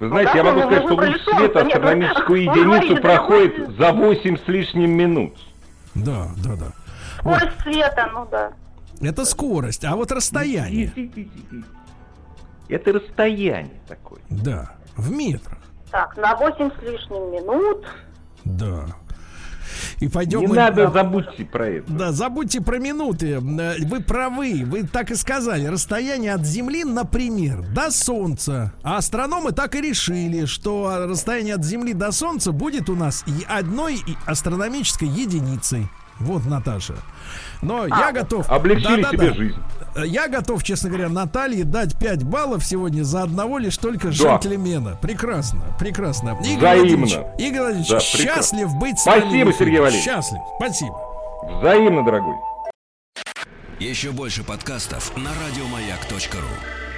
Вы 0.01 0.09
знаете, 0.09 0.32
да, 0.32 0.38
я 0.38 0.44
могу 0.44 0.61
мы 0.61 0.64
сказать, 0.66 0.82
что 0.84 0.94
луч 0.94 1.20
света 1.24 1.64
Нет, 1.64 1.76
астрономическую 1.76 2.44
говорите, 2.46 2.78
единицу 2.80 3.03
проходит 3.03 3.59
вы- 3.59 3.74
за 3.74 3.92
8 3.92 4.38
с 4.38 4.48
лишним 4.48 4.90
минут. 4.92 5.34
Да, 5.94 6.28
да, 6.42 6.57
да. 6.57 6.72
Вот, 7.22 7.36
Скорость 7.36 7.61
света, 7.62 8.11
ну 8.14 8.26
да. 8.30 8.53
это 9.03 9.24
скорость, 9.26 9.84
а 9.84 9.94
вот 9.96 10.11
расстояние. 10.11 10.90
Это 12.70 12.92
расстояние 12.94 13.80
такое. 13.86 14.20
Да, 14.30 14.70
в 14.96 15.11
метрах. 15.12 15.59
Так, 15.90 16.16
на 16.16 16.34
8 16.34 16.70
с 16.70 16.82
лишним 16.82 17.32
минут. 17.32 17.84
Да. 18.44 18.86
И 20.00 20.08
пойдем 20.08 20.40
Не 20.40 20.46
мы- 20.48 20.56
надо, 20.56 20.90
забудьте 20.90 21.44
про 21.44 21.68
это. 21.68 21.92
Да, 21.92 22.12
забудьте 22.12 22.60
про 22.60 22.78
минуты. 22.78 23.32
Э, 23.34 23.74
Вы 23.84 24.00
правы, 24.00 24.62
вы 24.64 24.84
так 24.86 25.10
и 25.10 25.14
сказали. 25.14 25.66
Расстояние 25.66 26.34
от 26.34 26.44
Земли, 26.46 26.84
например, 26.84 27.62
до 27.74 27.90
Солнца. 27.90 28.72
А 28.82 28.96
астрономы 28.98 29.52
так 29.52 29.74
и 29.74 29.80
решили, 29.80 30.44
что 30.46 31.06
расстояние 31.08 31.54
от 31.54 31.64
Земли 31.64 31.92
до 31.92 32.12
Солнца 32.12 32.52
будет 32.52 32.88
у 32.90 32.94
нас 32.96 33.24
и 33.26 33.44
одной 33.48 34.00
астрономической 34.26 35.08
единицей. 35.08 35.88
Вот, 36.18 36.44
Наташа. 36.44 36.94
Но 37.62 37.86
я 37.86 38.12
готов... 38.12 38.48
Облегчили 38.50 39.02
Да-да-да. 39.02 39.24
себе 39.24 39.34
жизнь. 39.34 39.56
Э, 39.94 40.06
Я 40.06 40.28
готов, 40.28 40.62
честно 40.62 40.88
говоря, 40.88 41.08
Наталье 41.08 41.64
дать 41.64 41.98
5 41.98 42.24
баллов 42.24 42.64
сегодня 42.64 43.02
за 43.02 43.22
одного 43.24 43.58
лишь 43.58 43.76
только 43.76 44.08
джентльмена. 44.08 44.96
Прекрасно, 45.02 45.62
прекрасно. 45.78 46.38
Игорь 46.42 46.56
Взаимно. 46.58 46.96
Владимирович, 47.06 47.12
Игорь 47.38 47.61
Владимирович, 47.61 47.88
Да, 47.88 48.00
счастлив 48.00 48.74
быть 48.76 48.98
с 48.98 49.02
Спасибо, 49.02 49.24
вами 49.26 49.40
эфире. 49.42 49.52
Сергей 49.58 49.80
Валерьевич. 49.80 50.04
Счастлив, 50.04 50.40
спасибо. 50.56 50.98
Взаимно, 51.61 52.04
дорогой. 52.04 52.34
Еще 53.78 54.11
больше 54.12 54.44
подкастов 54.44 55.16
на 55.16 55.30
радиомаяк.ру. 55.30 56.89